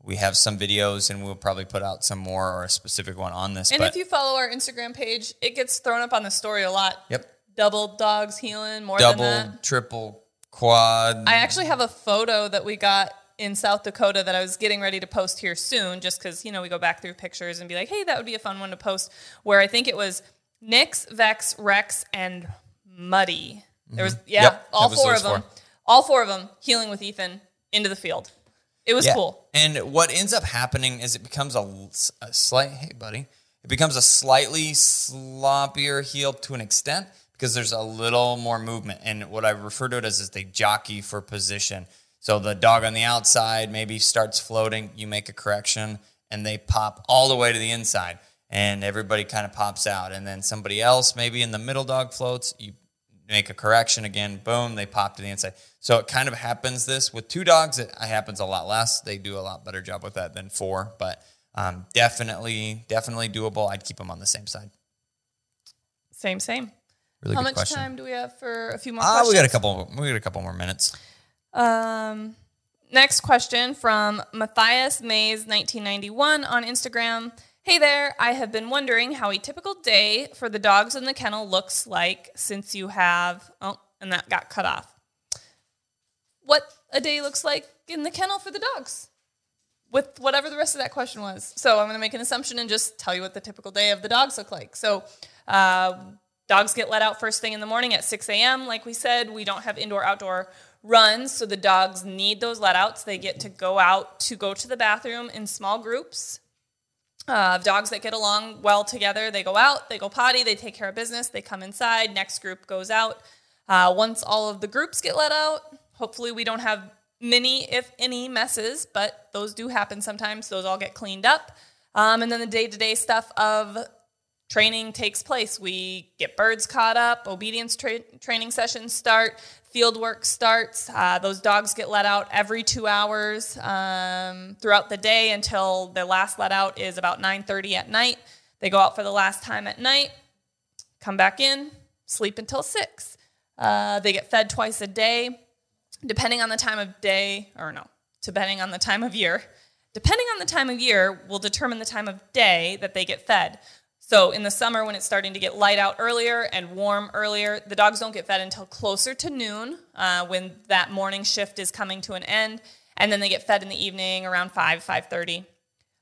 [0.03, 3.31] we have some videos, and we'll probably put out some more or a specific one
[3.33, 3.71] on this.
[3.71, 6.71] And if you follow our Instagram page, it gets thrown up on the story a
[6.71, 6.95] lot.
[7.09, 7.25] Yep.
[7.55, 11.23] Double dogs heeling, more than double, triple, quad.
[11.27, 14.81] I actually have a photo that we got in South Dakota that I was getting
[14.81, 17.69] ready to post here soon, just because, you know, we go back through pictures and
[17.69, 19.11] be like, hey, that would be a fun one to post,
[19.43, 20.21] where I think it was
[20.61, 22.47] Nix, Vex, Rex, and
[22.85, 23.63] Muddy.
[23.89, 24.53] There was, yeah, Mm-hmm.
[24.55, 25.41] Yep, all four of them.
[25.41, 25.49] four.
[25.85, 28.31] All four of them heeling with Ethan into the field.
[28.85, 29.13] It was Yeah.
[29.13, 29.47] cool.
[29.53, 31.89] And what ends up happening is it becomes a,
[32.21, 33.27] a slight, hey, buddy,
[33.63, 39.01] it becomes a slightly sloppier heel to an extent because there's a little more movement.
[39.03, 41.85] And what I refer to it as is they jockey for position.
[42.19, 45.99] So the dog on the outside maybe starts floating, you make a correction,
[46.31, 48.19] and they pop all the way to the inside.
[48.49, 50.11] And everybody kind of pops out.
[50.11, 52.73] And then somebody else, maybe in the middle dog floats, you
[53.27, 55.53] make a correction again, boom, they pop to the inside.
[55.83, 57.77] So it kind of happens this with two dogs.
[57.77, 59.01] It happens a lot less.
[59.01, 61.21] They do a lot better job with that than four, but
[61.55, 63.69] um, definitely, definitely doable.
[63.69, 64.69] I'd keep them on the same side.
[66.13, 66.71] Same, same.
[67.21, 67.77] Really How good much question.
[67.77, 69.33] time do we have for a few more Ah, questions?
[69.33, 69.91] we got a couple.
[69.99, 70.95] We got a couple more minutes.
[71.53, 72.37] Um,
[72.89, 77.33] next question from Matthias Mays, 1991 on Instagram.
[77.63, 81.13] Hey there, I have been wondering how a typical day for the dogs in the
[81.13, 84.92] kennel looks like since you have, oh, and that got cut off.
[86.45, 89.09] What a day looks like in the kennel for the dogs
[89.93, 91.53] with whatever the rest of that question was.
[91.55, 93.91] So I'm going to make an assumption and just tell you what the typical day
[93.91, 94.75] of the dogs look like.
[94.75, 95.03] So
[95.47, 95.93] uh,
[96.49, 98.65] dogs get let out first thing in the morning at 6 a.m.
[98.65, 100.49] Like we said, we don't have indoor outdoor
[100.81, 103.03] runs, so the dogs need those let outs.
[103.03, 106.39] They get to go out to go to the bathroom in small groups.
[107.25, 110.73] Uh, dogs that get along well together, they go out, they go potty, they take
[110.73, 112.13] care of business, they come inside.
[112.13, 113.21] Next group goes out.
[113.69, 115.61] Uh, once all of the groups get let out,
[116.03, 120.49] hopefully we don't have many, if any, messes, but those do happen sometimes.
[120.49, 121.53] Those all get cleaned up.
[121.95, 123.77] Um, and then the day to day stuff of
[124.49, 125.61] training takes place.
[125.61, 129.39] We get birds caught up, obedience tra- training sessions start,
[129.71, 130.89] field work starts.
[130.93, 136.03] Uh, those dogs get let out every two hours um, throughout the day until the
[136.03, 138.17] last let out is about 9.30 at night.
[138.59, 140.11] They go out for the last time at night,
[140.99, 141.71] come back in,
[142.07, 143.17] sleep until 6.
[143.57, 145.39] Uh, they get fed twice a day
[146.05, 147.87] depending on the time of day, or no,
[148.21, 149.43] depending on the time of year.
[149.93, 153.27] Depending on the time of year will determine the time of day that they get
[153.27, 153.59] fed.
[153.99, 157.61] So in the summer, when it's starting to get light out earlier and warm earlier,
[157.67, 161.71] the dogs don't get fed until closer to noon, uh, when that morning shift is
[161.71, 162.61] coming to an end,
[162.97, 165.45] and then they get fed in the evening around five, five thirty.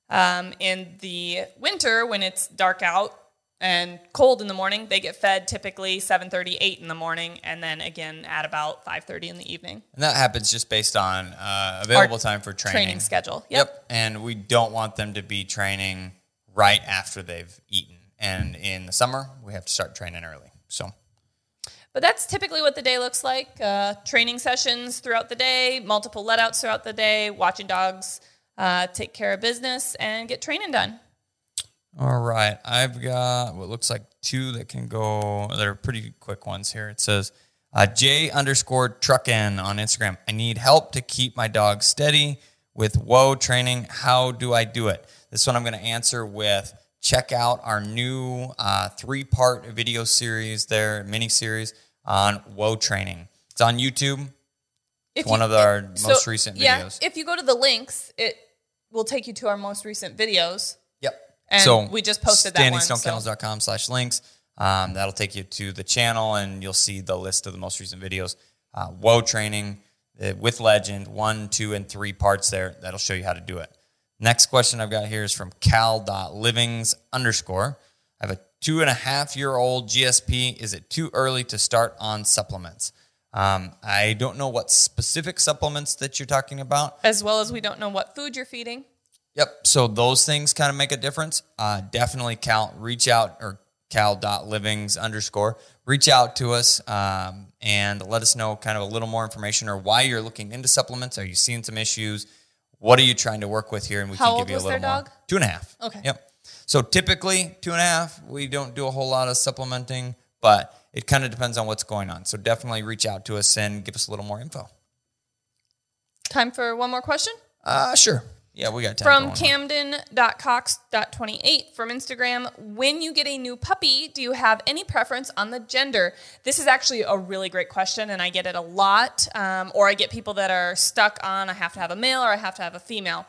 [0.10, 3.18] Um, in the winter, when it's dark out
[3.62, 7.64] and cold in the morning, they get fed typically 7:30, 8 in the morning, and
[7.64, 9.84] then again at about 5:30 in the evening.
[9.94, 12.86] And that happens just based on uh, available time for training.
[12.86, 13.46] Training schedule.
[13.50, 13.68] Yep.
[13.68, 13.86] Yep.
[13.90, 16.14] And we don't want them to be training
[16.54, 17.98] right after they've eaten.
[18.18, 20.52] And in the summer, we have to start training early.
[20.68, 20.92] So
[21.94, 23.50] But that's typically what the day looks like.
[23.62, 28.22] Uh, training sessions throughout the day, multiple letouts throughout the day, watching dogs
[28.58, 31.00] uh, take care of business and get training done.
[32.00, 32.58] All right.
[32.64, 36.90] I've got what looks like two that can go, they're pretty quick ones here.
[36.90, 37.32] It says,
[37.74, 40.18] Uh, J underscore truckin on Instagram.
[40.28, 42.40] I need help to keep my dog steady
[42.74, 43.88] with whoa training.
[43.90, 45.06] How do I do it?
[45.32, 50.04] This one I'm going to answer with check out our new uh, three part video
[50.04, 51.74] series there, mini series
[52.06, 53.28] on whoa training.
[53.50, 54.30] It's on YouTube.
[55.26, 56.62] One you- of our so- most recent videos.
[56.62, 57.00] Yeah, videos.
[57.02, 58.36] if you go to the links, it
[58.92, 60.76] will take you to our most recent videos.
[61.52, 64.22] And so we just posted that one, so- slash links.
[64.58, 67.80] Um, that'll take you to the channel and you'll see the list of the most
[67.80, 68.36] recent videos.
[68.74, 69.82] Uh, Whoa training
[70.22, 72.76] uh, with legend, one, two, and three parts there.
[72.82, 73.70] That'll show you how to do it.
[74.20, 77.80] Next question I've got here is from cal.livings underscore.
[78.22, 80.58] I have a two and a half year old GSP.
[80.58, 82.94] Is it too early to start on supplements?
[83.34, 87.00] Um, I don't know what specific supplements that you're talking about.
[87.04, 88.86] As well as we don't know what food you're feeding.
[89.36, 89.62] Yep.
[89.66, 91.44] So those things kind of make a difference.
[91.58, 98.22] Uh, definitely Cal, reach out or cal.livings underscore, reach out to us um, and let
[98.22, 101.18] us know kind of a little more information or why you're looking into supplements.
[101.18, 102.28] Are you seeing some issues?
[102.80, 104.02] What are you trying to work with here?
[104.02, 105.04] And we How can give you a little their more.
[105.04, 105.10] dog?
[105.28, 105.76] Two and a half.
[105.82, 106.02] Okay.
[106.04, 106.32] Yep.
[106.66, 110.74] So typically two and a half, we don't do a whole lot of supplementing, but
[110.94, 112.26] it kind of depends on what's going on.
[112.26, 114.68] So definitely reach out to us and give us a little more info.
[116.30, 117.34] Time for one more question?
[117.64, 118.24] Uh, sure.
[118.54, 119.06] Yeah, we got time.
[119.06, 119.36] From for one more.
[119.70, 122.52] camden.cox.28 from Instagram.
[122.60, 126.14] When you get a new puppy, do you have any preference on the gender?
[126.44, 129.26] This is actually a really great question, and I get it a lot.
[129.36, 132.22] Um, or I get people that are stuck on I have to have a male
[132.22, 133.26] or I have to have a female.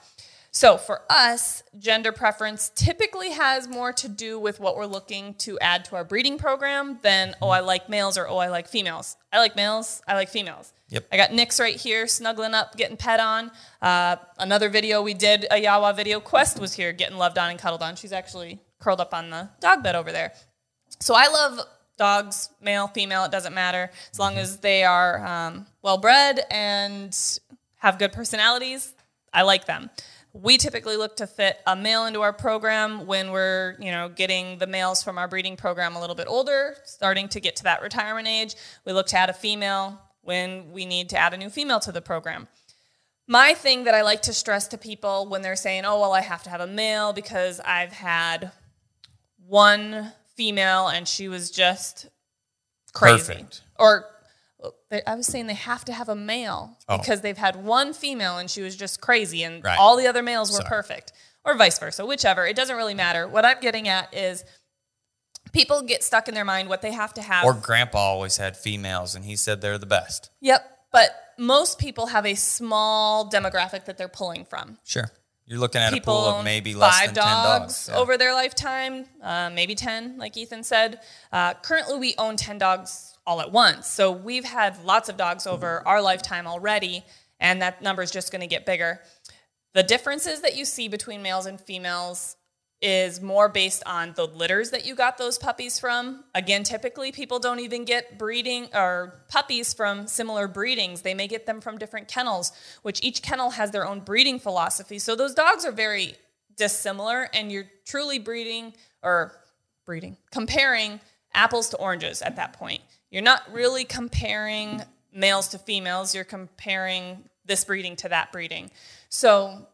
[0.54, 5.58] So for us, gender preference typically has more to do with what we're looking to
[5.60, 9.16] add to our breeding program than, oh, I like males or oh, I like females.
[9.32, 10.74] I like males, I like females.
[10.92, 11.06] Yep.
[11.10, 13.50] I got Nix right here snuggling up, getting pet on.
[13.80, 17.58] Uh, another video we did, a Yawa video, Quest was here getting loved on and
[17.58, 17.96] cuddled on.
[17.96, 20.34] She's actually curled up on the dog bed over there.
[21.00, 21.60] So I love
[21.96, 27.18] dogs, male, female, it doesn't matter, as long as they are um, well bred and
[27.78, 28.92] have good personalities.
[29.32, 29.88] I like them.
[30.34, 34.58] We typically look to fit a male into our program when we're, you know, getting
[34.58, 37.80] the males from our breeding program a little bit older, starting to get to that
[37.80, 38.56] retirement age.
[38.84, 41.92] We look to add a female when we need to add a new female to
[41.92, 42.48] the program.
[43.28, 46.20] My thing that I like to stress to people when they're saying, "Oh, well, I
[46.22, 48.50] have to have a male because I've had
[49.46, 52.08] one female and she was just
[52.92, 53.32] crazy.
[53.34, 53.62] Perfect.
[53.78, 54.06] Or
[55.06, 56.98] I was saying they have to have a male Oh.
[56.98, 59.78] because they've had one female and she was just crazy and Right.
[59.78, 60.68] all the other males were Sorry.
[60.68, 61.12] perfect.
[61.44, 62.46] Or vice versa, whichever.
[62.46, 63.26] It doesn't really matter.
[63.26, 64.44] What I'm getting at is
[65.52, 67.44] people get stuck in their mind what they have to have.
[67.44, 70.30] Or grandpa always had females and he said they're the best.
[70.40, 70.68] yep.
[70.90, 74.76] But most people have a small demographic that they're pulling from.
[74.84, 75.10] Sure.
[75.46, 77.88] You're looking at people a pool of maybe less five than 10 dogs, dogs.
[77.90, 77.98] Yeah.
[77.98, 81.00] over their lifetime, uh, maybe 10, like Ethan said.
[81.32, 83.86] Uh, currently, we own 10 dogs all at once.
[83.86, 87.04] So we've had lots of dogs over our lifetime already,
[87.40, 89.00] and that number is just going to get bigger.
[89.74, 92.36] The differences that you see between males and females
[92.82, 96.24] is more based on the litters that you got those puppies from.
[96.34, 101.02] Again, typically people don't even get breeding or puppies from similar breedings.
[101.02, 102.50] They may get them from different kennels,
[102.82, 104.98] which each kennel has their own breeding philosophy.
[104.98, 106.16] So those dogs are very
[106.56, 109.36] dissimilar and you're truly breeding or
[109.86, 111.00] breeding, comparing
[111.34, 112.82] apples to oranges at that point.
[113.10, 114.82] You're not really comparing
[115.14, 118.70] males to females, you're comparing this breeding to that breeding.
[119.08, 119.68] So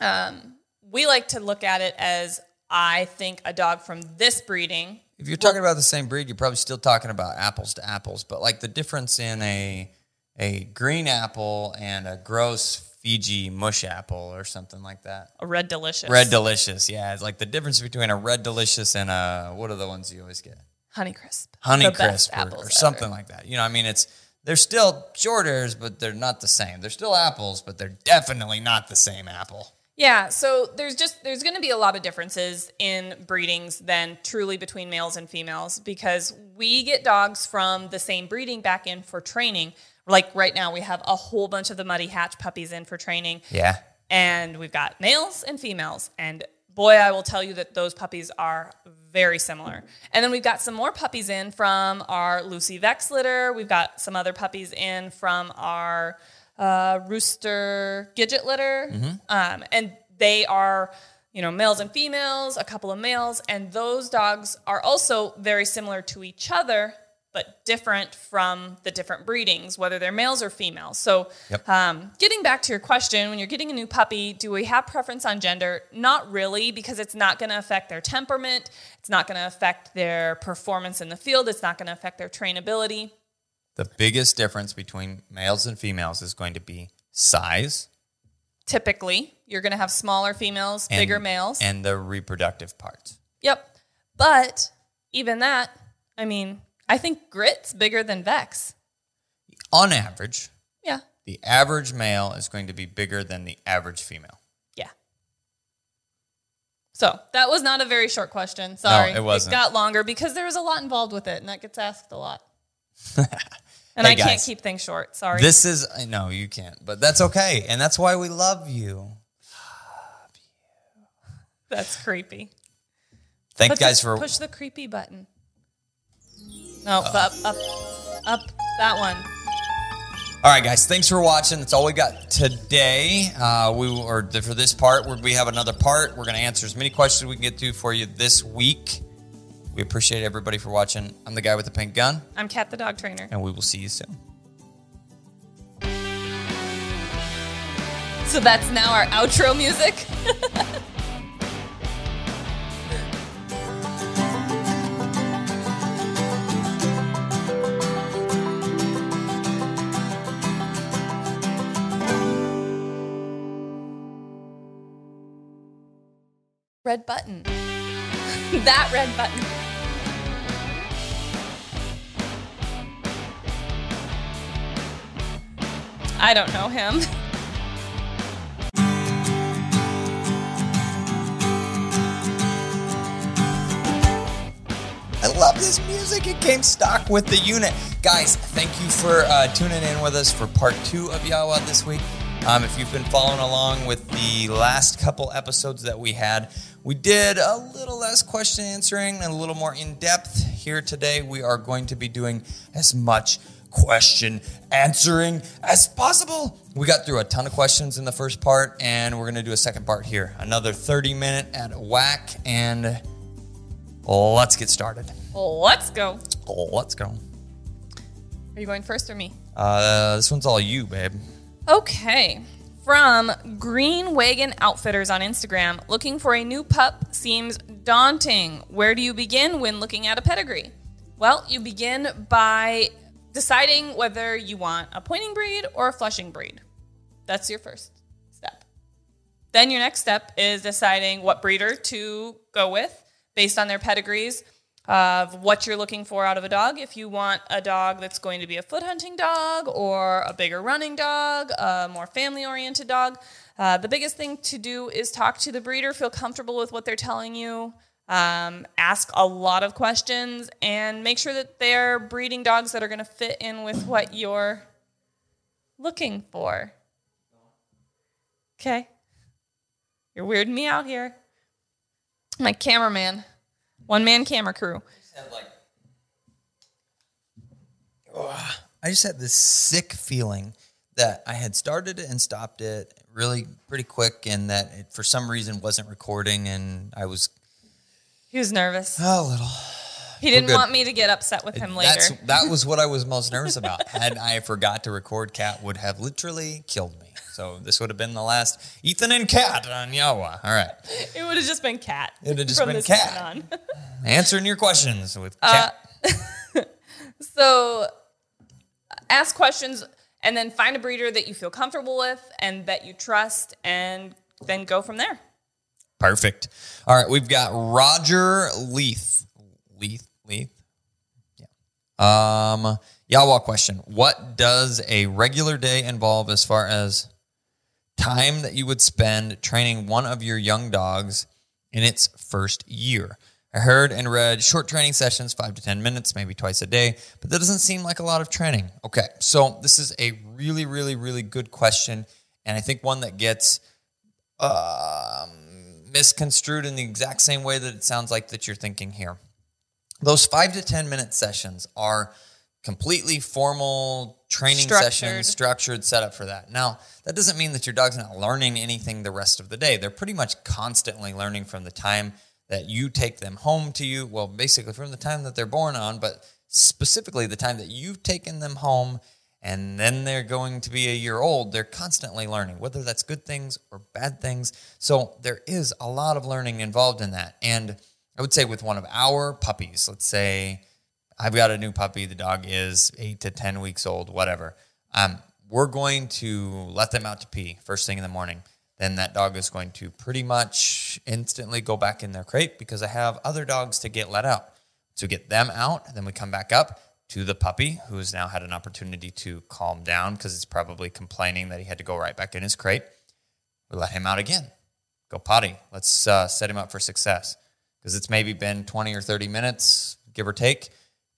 [0.00, 0.54] um,
[0.90, 5.00] we like to look at it as I think a dog from this breeding.
[5.18, 8.24] If you're talking about the same breed, you're probably still talking about apples to apples.
[8.24, 9.90] But like the difference in a
[10.38, 15.28] a green apple and a gross Fiji mush apple or something like that.
[15.38, 16.10] A red delicious.
[16.10, 17.12] Red delicious, yeah.
[17.12, 20.22] It's like the difference between a red delicious and a what are the ones you
[20.22, 20.58] always get?
[20.90, 21.54] Honey crisp.
[21.60, 22.70] Honey The crisp or, apples or ever.
[22.70, 23.46] something like that.
[23.46, 24.06] You know, I mean, it's
[24.44, 26.80] they're still short hairs, but they're not the same.
[26.80, 29.74] They're still apples, but they're definitely not the same apple.
[29.96, 34.18] Yeah, so there's just there's going to be a lot of differences in breedings than
[34.24, 39.02] truly between males and females because we get dogs from the same breeding back in
[39.02, 39.72] for training.
[40.06, 42.96] Like right now, we have a whole bunch of the muddy hatch puppies in for
[42.96, 43.42] training.
[43.50, 43.76] Yeah.
[44.10, 48.30] and we've got males and females and boy i will tell you that those puppies
[48.36, 48.70] are
[49.12, 53.52] very similar and then we've got some more puppies in from our lucy vex litter
[53.54, 56.16] we've got some other puppies in from our
[56.58, 58.90] uh, rooster gidget litter
[59.28, 60.92] um, and they are
[61.32, 65.64] you know males and females a couple of males and those dogs are also very
[65.64, 66.94] similar to each other
[67.32, 70.98] but different from the different breedings, whether they're males or females.
[70.98, 71.68] So, Yep.
[71.68, 74.86] um, getting back to your question, when you're getting a new puppy, do we have
[74.86, 75.82] preference on gender?
[75.92, 78.70] Not really, because it's not going to affect their temperament.
[79.00, 81.48] It's not going to affect their performance in the field.
[81.48, 83.10] It's not going to affect their trainability.
[83.76, 87.88] The biggest difference between males and females is going to be size
[88.66, 91.60] Typically, you're going to have smaller females, and, bigger males.
[91.60, 93.18] and the reproductive parts.
[93.42, 93.68] yep.
[94.16, 94.70] But
[95.12, 95.70] even that,
[96.16, 98.74] I mean, I think Grit's bigger than Vex.
[99.72, 100.48] On average,
[100.82, 101.00] Yeah.
[101.26, 104.40] the average male is going to be bigger than the average female.
[104.76, 104.88] Yeah.
[106.94, 108.76] So that was not a very short question.
[108.78, 109.10] Sorry.
[109.10, 109.52] it wasn't.
[109.52, 112.12] It got longer because there was a lot involved with it, and that gets asked
[112.12, 112.40] a lot.
[113.96, 115.16] and Hey, I can't keep things short.
[115.16, 115.40] Sorry.
[115.40, 119.12] This is no, you can't, but that's okay, and that's why we love you.
[121.68, 122.50] That's creepy.
[123.56, 125.26] Thank you guys for push the creepy button.
[126.84, 127.56] No, up, up,
[128.26, 128.40] up,
[128.78, 129.16] that one.
[130.44, 130.86] All right, guys.
[130.86, 131.60] Thanks for watching.
[131.60, 133.28] That's all we got today.
[133.40, 136.10] Uh, we or for this part, we have another part.
[136.10, 138.44] We're going to answer as many questions as we can get to for you this
[138.44, 139.00] week.
[139.74, 141.12] We appreciate everybody for watching.
[141.26, 143.28] I'm the guy with the pink gun, I'm Kat the dog trainer.
[143.30, 144.16] and we will see you soon.
[148.26, 150.06] So that's now our outro music.
[166.84, 167.42] red button.
[168.64, 169.63] that red button.
[176.24, 177.02] I don't know him.
[185.22, 186.26] I love this music.
[186.26, 187.74] It came stock with the unit.
[188.00, 191.84] Guys, thank you for uh, tuning in with us for part two of Yawa this
[191.84, 192.00] week.
[192.46, 196.50] Um, if you've been following along with the last couple episodes that we had,
[196.84, 200.42] we did a little less question answering and a little more in depth.
[200.42, 202.42] Here today, we are going to be doing
[202.74, 203.38] as much
[203.74, 204.40] question
[204.72, 206.58] answering as possible.
[206.74, 209.42] We got through a ton of questions in the first part, and we're going to
[209.42, 210.34] do a second part here.
[210.38, 213.00] Another 30 minute at whack, and
[214.06, 215.10] let's get started.
[215.34, 216.18] Let's go.
[216.46, 217.14] Let's go.
[218.56, 219.32] Are you going first or me?
[219.56, 221.12] Uh, this one's all you, babe.
[221.68, 222.40] Okay.
[222.84, 228.62] From Green Wagon Outfitters on Instagram, looking for a new pup seems daunting.
[228.68, 230.70] Where do you begin when looking at a pedigree?
[231.16, 232.90] Well, you begin by
[233.34, 236.60] deciding whether you want a pointing breed or a flushing breed.
[237.26, 237.92] That's your first
[238.30, 238.64] step.
[239.52, 243.02] Then your next step is deciding what breeder to go with
[243.34, 244.44] based on their pedigrees
[244.86, 246.78] of what you're looking for out of a dog.
[246.78, 250.34] If you want a dog that's going to be a foot hunting dog or a
[250.34, 253.18] bigger running dog, a more family oriented dog,
[253.58, 256.84] uh, the biggest thing to do is talk to the breeder, feel comfortable with what
[256.84, 257.72] they're telling you,
[258.08, 262.88] um, ask a lot of questions, and make sure that they're breeding dogs that are
[262.88, 264.62] going to fit in with what you're
[265.78, 266.72] looking for.
[268.60, 268.88] Okay.
[270.14, 271.16] You're weirding me out here.
[272.38, 273.24] My cameraman,
[273.86, 274.82] one man camera crew.
[278.16, 280.54] I just had this sick feeling
[280.96, 285.02] that I had started it and stopped it really pretty quick, and that it for
[285.02, 287.28] some reason wasn't recording, and I was
[288.34, 288.98] He was nervous.
[288.98, 289.46] a little.
[290.20, 291.92] He didn't want me to get upset with him later.
[291.92, 293.86] That's that was what I was most nervous about.
[293.86, 297.06] Had I forgot to record, Cat would have literally killed me.
[297.30, 300.40] So this would have been the last Ethan and Cat on Yawa.
[300.42, 300.72] All right,
[301.14, 302.10] It would have just been cat.
[302.24, 303.08] It would have just been Cat.
[303.12, 303.34] Kat.
[303.34, 303.58] point on.
[304.04, 305.70] answering your questions with Uh,
[306.02, 306.68] Cat.
[307.20, 307.86] so
[309.08, 309.84] ask questions
[310.24, 314.12] and then find a breeder that you feel comfortable with and that you trust and
[314.44, 315.20] then go from there.
[316.04, 316.48] Perfect.
[316.86, 319.26] All right, we've got Roger Leith.
[319.80, 320.50] Leith, Leith.
[321.38, 321.46] Yeah.
[321.98, 322.76] Um,
[323.10, 327.08] Yawa question: What does a regular day involve as far as
[327.96, 331.26] time that you would spend training one of your young dogs
[331.72, 333.16] in its first year?
[333.54, 336.96] I heard and read short training sessions, five to 10 minutes, maybe twice a day,
[337.22, 338.68] but that doesn't seem like a lot of training.
[338.84, 342.04] Okay, so this is a really, really, really good question.
[342.44, 343.60] And I think one that gets
[344.40, 345.44] um,
[345.94, 349.16] misconstrued in the exact same way that it sounds like that you're thinking here.
[350.02, 352.12] Those five to 10 minute sessions are
[352.64, 354.92] completely formal training Structured.
[354.92, 356.50] sessions, structured, set up for that.
[356.50, 359.76] Now, that doesn't mean that your dog's not learning anything the rest of the day.
[359.76, 362.14] They're pretty much constantly learning from the time
[362.48, 364.06] that you take them home to you.
[364.06, 368.02] Well, basically from the time that they're born on, but specifically the time that you've
[368.02, 369.00] taken them home
[369.44, 373.26] and then they're going to be a year old, they're constantly learning, whether that's good
[373.26, 374.54] things or bad things.
[374.78, 377.36] So there is a lot of learning involved in that.
[377.42, 377.76] And
[378.18, 380.62] I would say with one of our puppies, let's say
[381.18, 382.06] I've got a new puppy.
[382.06, 384.56] The dog is eight to 10 weeks old, whatever.
[384.94, 385.18] Um,
[385.50, 388.42] we're going to let them out to pee first thing in the morning.
[388.78, 392.82] Then that dog is going to pretty much instantly go back in their crate because
[392.82, 394.48] I have other dogs to get let out.
[394.98, 396.80] To get them out, then we come back up
[397.14, 400.90] to the puppy who has now had an opportunity to calm down because it's probably
[400.90, 402.82] complaining that he had to go right back in his crate.
[403.70, 404.50] We let him out again.
[405.12, 405.54] Go potty.
[405.72, 407.36] Let's uh, set him up for success
[407.78, 410.70] because it's maybe been 20 or 30 minutes, give or take.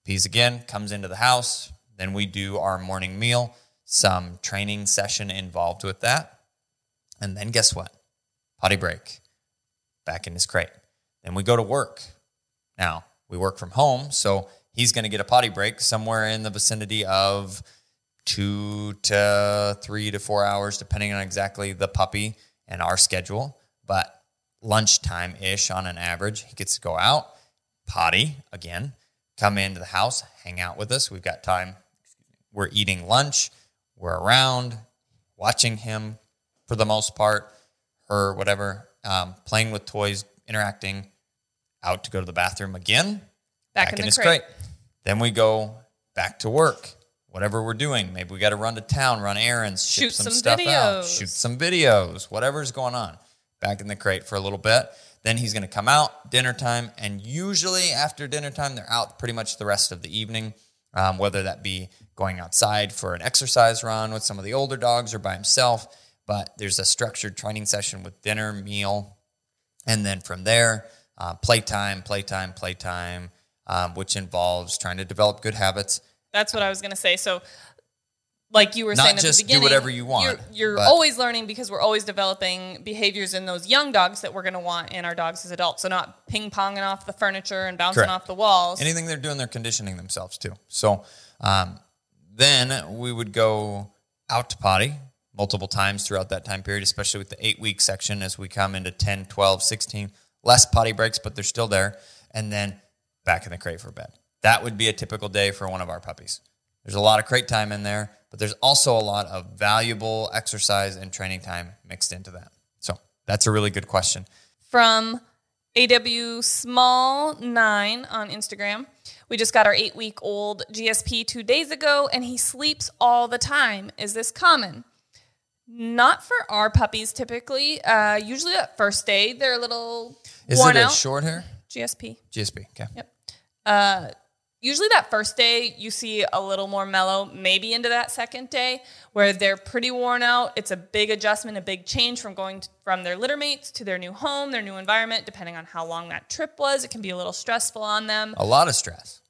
[0.05, 1.73] Pees again, comes into the house.
[1.97, 6.41] Then we do our morning meal, some training session involved with that.
[7.19, 7.91] And then guess what?
[8.61, 9.21] Potty break,
[10.05, 10.69] back in his crate.
[11.23, 12.03] Then we go to work.
[12.77, 16.43] Now, we work from home, so he's going to get a potty break somewhere in
[16.43, 17.61] the vicinity of
[18.25, 22.35] two to three to four hours, depending on exactly the puppy
[22.67, 23.57] and our schedule.
[23.85, 24.13] But
[24.61, 27.25] lunchtime ish on an average, he gets to go out,
[27.87, 28.93] potty again,
[29.37, 31.11] come into the house, hang out with us.
[31.11, 31.75] We've got time.
[32.53, 33.49] We're eating lunch,
[33.95, 34.77] we're around,
[35.35, 36.17] watching him
[36.67, 37.49] for the most part,
[38.09, 41.07] her, whatever, um, playing with toys, interacting,
[41.83, 43.21] out to go to the bathroom again,
[43.77, 44.41] Back, in, the crate.
[45.07, 45.77] Then we go
[46.15, 46.89] back to work,
[47.29, 48.11] whatever we're doing.
[48.11, 51.05] Maybe we got to run to town, run errands, ship Shoot some, some stuff out,
[51.05, 53.17] shoot some videos, whatever's going on.
[53.61, 54.89] Back in the crate for a little bit.
[55.23, 59.17] Then he's going to come out, dinner time, and usually after dinner time, they're out
[59.17, 60.53] pretty much the rest of the evening,
[60.93, 61.87] um, whether that be
[62.17, 65.87] going outside for an exercise run with some of the older dogs or by himself.
[66.25, 69.19] But there's a structured training session with dinner, meal,
[69.85, 70.83] and then from there,
[71.17, 73.31] uh, playtime, playtime, playtime,
[73.67, 76.01] um, which involves trying to develop good habits.
[76.33, 77.17] That's what I was going to say.
[77.17, 77.41] So,
[78.51, 81.17] like you were Not saying at the do beginning, whatever you want, You're, you're always
[81.17, 84.93] learning because we're always developing behaviors in those young dogs that we're going to want
[84.93, 85.81] in our dogs as adults.
[85.81, 88.11] So, not ping ponging off the furniture and bouncing Correct.
[88.11, 88.81] off the walls.
[88.81, 90.55] Anything they're doing, they're conditioning themselves to.
[90.67, 91.03] So
[91.41, 91.79] um,
[92.33, 93.91] then we would go
[94.29, 94.93] out to potty
[95.35, 98.75] multiple times throughout that time period, especially with the eight week section as we come
[98.75, 100.11] into 10, 12, 16.
[100.43, 101.97] Less potty breaks, but they're still there.
[102.31, 102.79] And then
[103.27, 104.07] back in the crate for bed.
[104.41, 106.41] That would be a typical day for one of our puppies.
[106.83, 110.31] There's a lot of crate time in there, but there's also a lot of valuable
[110.33, 112.51] exercise and training time mixed into that.
[112.79, 112.97] So
[113.27, 114.25] that's a really good question.
[114.71, 115.21] from
[115.77, 118.87] AW Small Nine on Instagram.
[119.29, 123.27] We just got our eight week old GSP two days ago, and he sleeps all
[123.27, 123.91] the time.
[123.97, 124.83] Is this common?
[125.67, 127.81] Not for our puppies typically.
[127.83, 130.17] Uh, usually at first day, they're a little
[130.47, 130.91] Is worn it a out.
[130.93, 131.43] short hair?
[131.69, 132.15] GSP.
[132.31, 132.65] GSP.
[132.71, 132.85] Okay.
[132.95, 133.13] Yep.
[133.67, 134.11] Uh,
[134.61, 138.81] usually that first day you see a little more mellow, maybe into that second day
[139.11, 140.53] where they're pretty worn out.
[140.55, 143.83] It's a big adjustment, a big change from going to, from their litter mates to
[143.83, 146.85] their new home, their new environment, depending on how long that trip was.
[146.85, 148.33] It can be a little stressful on them.
[148.37, 149.21] A lot of stress.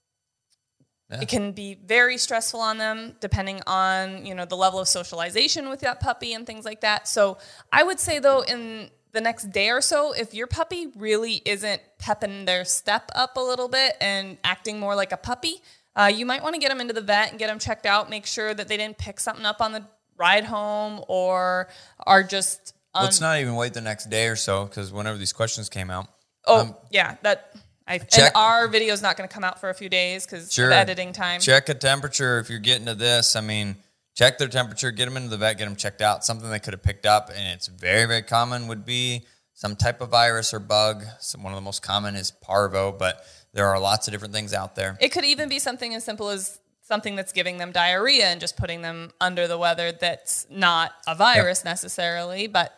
[1.09, 5.69] It can be very stressful on them depending on, you know, the level of socialization
[5.69, 7.07] with that puppy and things like that.
[7.07, 7.37] So,
[7.71, 11.81] I would say though in the next day or so, if your puppy really isn't
[11.97, 15.55] pepping their step up a little bit and acting more like a puppy,
[15.95, 18.09] uh, you might want to get them into the vet and get them checked out.
[18.11, 19.83] Make sure that they didn't pick something up on the
[20.17, 21.67] ride home or
[22.05, 22.75] are just.
[22.93, 25.89] Un- Let's not even wait the next day or so because whenever these questions came
[25.89, 26.07] out,
[26.45, 27.55] oh, yeah, that.
[27.89, 30.25] I, check- and our video is not going to come out for a few days
[30.25, 30.67] because Sure.
[30.67, 31.39] of editing time.
[31.39, 33.35] check a temperature if you're getting to this.
[33.37, 33.77] I mean,
[34.17, 36.25] check their temperature, get them into the vet, get them checked out.
[36.25, 40.01] Something they could have picked up, and it's very, very common would be some type
[40.01, 41.03] of virus or bug.
[41.19, 44.53] So one of the most common is parvo, but there are lots of different things
[44.53, 44.97] out there.
[44.99, 48.57] It could even be something as simple as something that's giving them diarrhea and just
[48.57, 52.73] putting them under the weather that's not a virus necessarily, but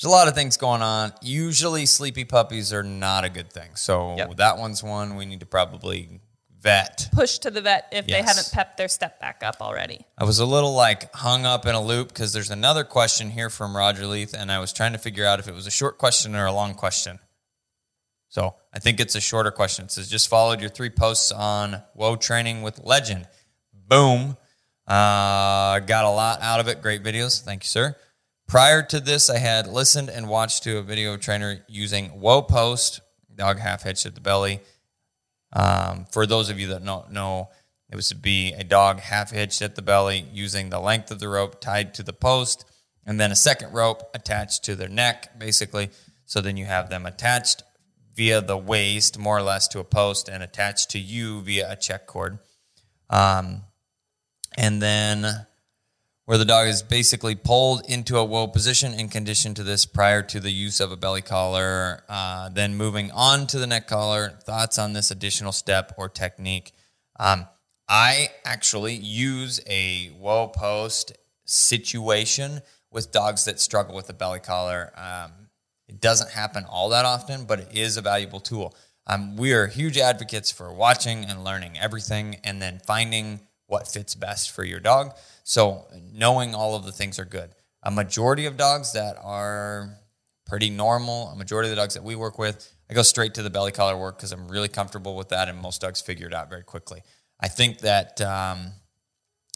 [0.00, 1.12] There's a lot of things going on.
[1.22, 3.74] Usually, sleepy puppies are not a good thing.
[3.74, 4.36] So Yep.
[4.36, 6.20] that one's one we need to probably
[6.60, 7.08] vet.
[7.12, 10.00] push to the vet if they haven't pepped their step back up already.
[10.16, 13.50] I was a little like hung up in a loop because there's another question here
[13.50, 15.98] from Roger Leith, and I was trying to figure out if it was a short
[15.98, 17.18] question or a long question.
[18.28, 19.86] So I think it's a shorter question.
[19.86, 23.26] It says just followed your three posts on Whoa training with Legend.
[23.72, 24.36] Boom.
[24.86, 26.82] Uh, got a lot out of it.
[26.82, 27.42] Great videos.
[27.42, 27.96] Thank you, sir.
[28.46, 33.00] Prior to this, I had listened and watched to a video trainer using Whoa Post,
[33.34, 34.60] dog half hitched at the belly.
[35.52, 37.48] Um, for those of you that don't know,
[37.90, 41.20] it was to be a dog half hitched at the belly using the length of
[41.20, 42.64] the rope tied to the post
[43.08, 45.88] and then a second rope attached to their neck, basically.
[46.26, 47.62] So then you have them attached
[48.14, 51.76] via the waist, more or less, to a post and attached to you via a
[51.76, 52.38] check cord.
[53.08, 53.62] Um,
[54.58, 55.46] and then
[56.28, 60.20] where the dog is basically pulled into a whoa position and conditioned to this prior
[60.20, 62.04] to the use of a belly collar.
[62.06, 64.38] Uh, then moving on to the neck collar.
[64.44, 66.72] Thoughts on this additional step or technique?
[67.18, 67.46] Um,
[67.88, 71.16] I actually use a whoa post
[71.46, 72.60] situation
[72.90, 74.92] with dogs that struggle with the belly collar.
[74.98, 75.32] Um,
[75.88, 78.76] it doesn't happen all that often, but it is a valuable tool.
[79.06, 84.14] Um, we are huge advocates for watching and learning everything and then finding what fits
[84.14, 85.14] best for your dog.
[85.48, 87.54] So, knowing all of the things are good.
[87.82, 89.96] A majority of dogs that are
[90.46, 93.42] pretty normal, a majority of the dogs that we work with, I go straight to
[93.42, 96.34] the belly collar work because I'm really comfortable with that, and most dogs figure it
[96.34, 97.00] out very quickly.
[97.40, 98.72] I think that um,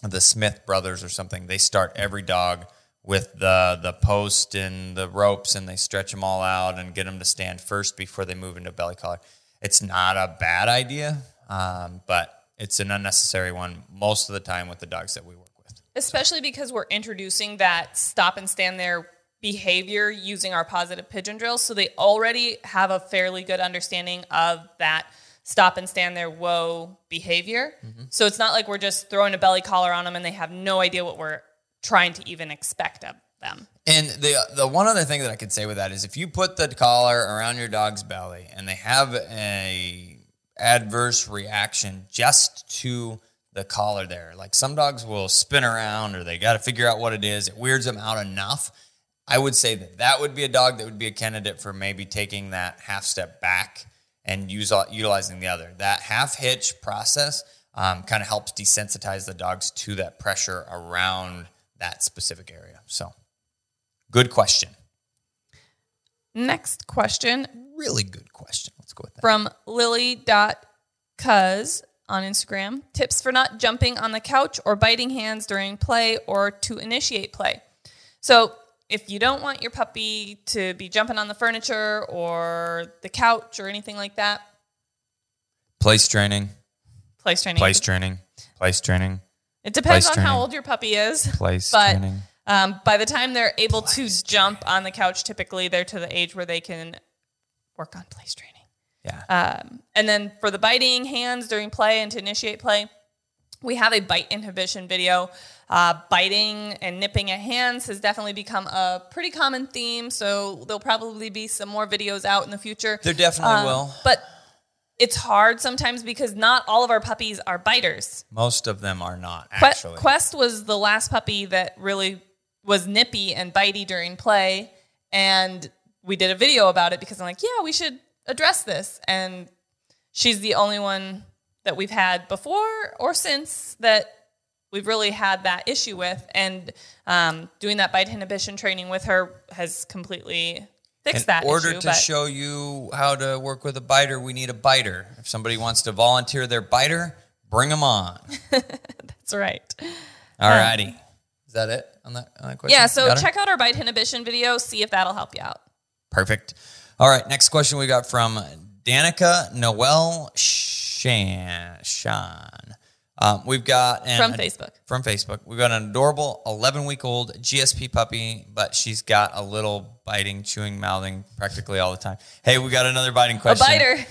[0.03, 2.65] the Smith brothers or something, they start every dog
[3.03, 7.05] with the the post and the ropes, and they stretch them all out and get
[7.05, 9.21] them to stand first before they move into belly collar.
[9.61, 11.19] It's not a bad idea,
[11.51, 15.35] um, but it's an unnecessary one most of the time with the dogs that we
[15.35, 15.42] work.
[15.95, 19.09] Especially because we're introducing that stop and stand there
[19.43, 21.63] behavior using our positive pigeon drills.
[21.63, 25.07] So they already have a fairly good understanding of that
[25.43, 27.75] stop and stand there whoa behavior.
[27.85, 28.05] Mm-hmm.
[28.11, 30.51] So it's not like we're just throwing a belly collar on them and they have
[30.51, 31.41] no idea what we're
[31.83, 33.67] trying to even expect of them.
[33.87, 36.29] And the the one other thing that I could say with that is if you
[36.29, 40.19] put the collar around your dog's belly and they have a
[40.57, 43.21] adverse reaction just to
[43.53, 46.99] the collar there, like some dogs will spin around or they got to figure out
[46.99, 48.71] what it is, it weirds them out enough.
[49.29, 51.73] I would say that that would be a dog that would be a candidate for
[51.73, 53.87] maybe taking that half step back
[54.25, 55.75] and use utilizing the other.
[55.79, 57.43] That half hitch process
[57.75, 61.47] um, kind of helps desensitize the dogs to that pressure around
[61.79, 62.81] that specific area.
[62.87, 63.13] So,
[64.11, 64.71] good question.
[66.35, 67.47] Next question
[67.77, 68.73] Really good question.
[68.79, 69.21] Let's go with that.
[69.23, 70.23] from lily.cuz
[72.13, 72.83] on Instagram.
[72.93, 77.33] Tips for not jumping on the couch or biting hands during play or to initiate
[77.33, 77.61] play.
[78.21, 78.53] So,
[78.89, 83.59] if you don't want your puppy to be jumping on the furniture or the couch
[83.59, 84.43] or anything like that,
[85.81, 86.51] Place training,
[87.19, 87.59] place training.
[87.59, 88.19] place training,
[88.59, 89.21] place training,
[89.65, 91.27] It depends place on how old your puppy is.
[91.37, 92.21] place But training.
[92.47, 96.15] um, by the time they're able to jump on the couch, typically they're to the
[96.17, 96.97] age where they can
[97.79, 98.62] work on place training.
[99.05, 99.23] Yeah.
[99.29, 102.87] Um, and then for the biting hands during play and to initiate play,
[103.63, 105.31] we have a bite inhibition video.
[105.69, 110.11] Uh, biting and nipping at hands has definitely become a pretty common theme.
[110.11, 112.99] So there'll probably be some more videos out in the future.
[113.03, 113.95] there definitely Um, will.
[114.05, 114.23] But
[114.99, 118.25] it's hard sometimes because not all of our puppies are biters.
[118.31, 119.97] Most of them are not actually.
[119.97, 122.21] Quest was the last puppy that really
[122.65, 124.71] was nippy and bitey during play.
[125.11, 125.69] And
[126.03, 129.01] we did a video about it because I'm like, yeah, we should address this.
[129.07, 129.49] And
[130.13, 131.25] she's the only one
[131.65, 134.07] that we've had before or since that
[134.73, 136.27] we've really had that issue with.
[136.35, 136.73] And
[137.07, 140.67] um, doing that bite inhibition training with her has completely
[141.05, 141.81] fixed In that In order issue.
[141.81, 145.07] to but show you how to work with a biter, we need a biter.
[145.19, 147.17] If somebody wants to volunteer their biter,
[147.49, 148.19] bring them on.
[148.51, 149.75] that's right.
[150.41, 150.97] Alrighty.
[151.47, 152.79] Is that it on that, on that question?
[152.79, 155.61] Yeah, so check out our bite inhibition video, see if that'll help you out.
[156.11, 156.55] Perfect.
[157.03, 158.39] All right, next question we got from
[158.85, 161.79] Danica Noel Shan.
[161.83, 162.49] Sean.
[163.19, 164.71] Um, we've got an, From Facebook.
[164.87, 169.43] From Facebook, we've got an adorable 11 week old GSP puppy, but she's got a
[169.43, 172.19] little biting, chewing, mouthing practically all the time.
[172.45, 173.67] Hey, we got another biting question.
[173.67, 174.07] A biter.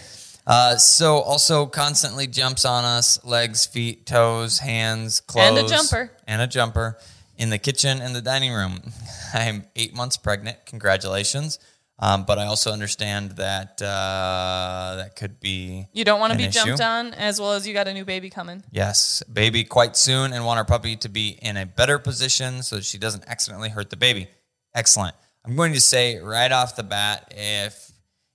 [0.46, 6.12] Uh, so also constantly jumps on us, legs, feet, toes, hands, clothes, And a jumper.
[6.28, 6.98] and a jumper
[7.38, 8.82] in the kitchen and the dining room.
[9.34, 10.66] I'm eight months pregnant.
[10.66, 11.58] Congratulations.
[12.04, 16.48] Um, but I also understand that uh, that could be You don't want to be
[16.48, 18.64] jumped on, as well as you got a new baby coming.
[18.72, 22.78] Yes, baby quite soon and want our puppy to be in a better position so
[22.78, 24.28] that she doesn't accidentally hurt the baby.
[24.74, 25.16] Excellent.
[25.46, 27.92] I'm going to say right off the bat if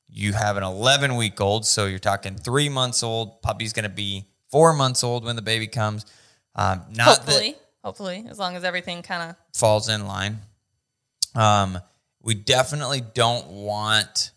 [0.09, 3.89] you have an 11 week old, so you're talking three months old, puppy's going to
[3.89, 6.07] be four months old when the baby comes.
[6.55, 10.39] Um, not hopefully, hopefully, as long as everything kind of falls in line.
[11.35, 11.79] Um,
[12.27, 14.33] we definitely don't want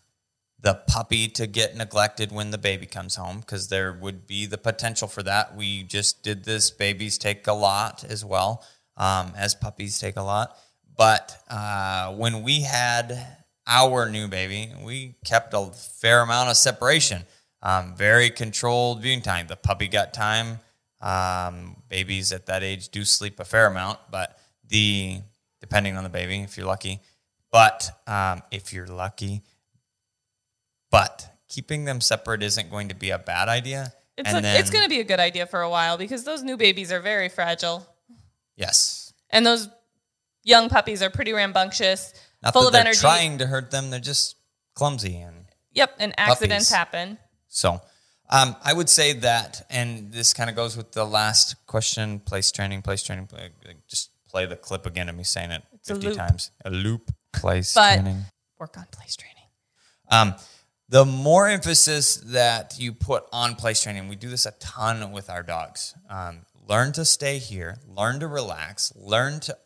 [0.60, 4.56] the puppy to get neglected when the baby comes home because there would be the
[4.56, 5.56] potential for that.
[5.56, 6.70] We just did this.
[6.70, 8.64] Babies take a lot as well,
[8.96, 10.56] um, as puppies take a lot.
[10.96, 13.26] But uh, when we had
[13.66, 17.24] our new baby, we kept a fair amount of separation,
[17.60, 19.48] um, very controlled viewing time.
[19.48, 20.60] The puppy got time.
[21.00, 24.38] Um, babies at that age do sleep a fair amount, but
[24.68, 25.22] the
[25.60, 27.00] depending on the baby, if you're lucky.
[27.52, 29.42] But um, if you're lucky,
[30.90, 33.92] but keeping them separate isn't going to be a bad idea.
[34.16, 36.24] it's and a, then, it's going to be a good idea for a while because
[36.24, 37.86] those new babies are very fragile,
[38.56, 39.68] yes, and those
[40.44, 43.00] young puppies are pretty rambunctious, not full that of they're energy.
[43.00, 44.36] trying to hurt them; they're just
[44.74, 46.76] clumsy and Yep, and accidents Puppies.
[46.76, 47.18] happen.
[47.48, 47.80] So,
[48.28, 52.50] Um, I would say that, and this kind of goes with the last question: place
[52.52, 53.26] training, place training.
[53.26, 53.50] Play,
[53.88, 56.16] just play the clip again of me saying it a fifty loop.
[56.16, 56.50] times.
[56.64, 58.24] A loop, place But- training.
[58.58, 59.36] Work on place training.
[60.10, 60.34] Um,
[60.88, 65.30] the more emphasis that you put on place training, we do this a ton with
[65.30, 65.94] our dogs.
[66.10, 69.56] Um, learn to stay here, learn to relax, learn to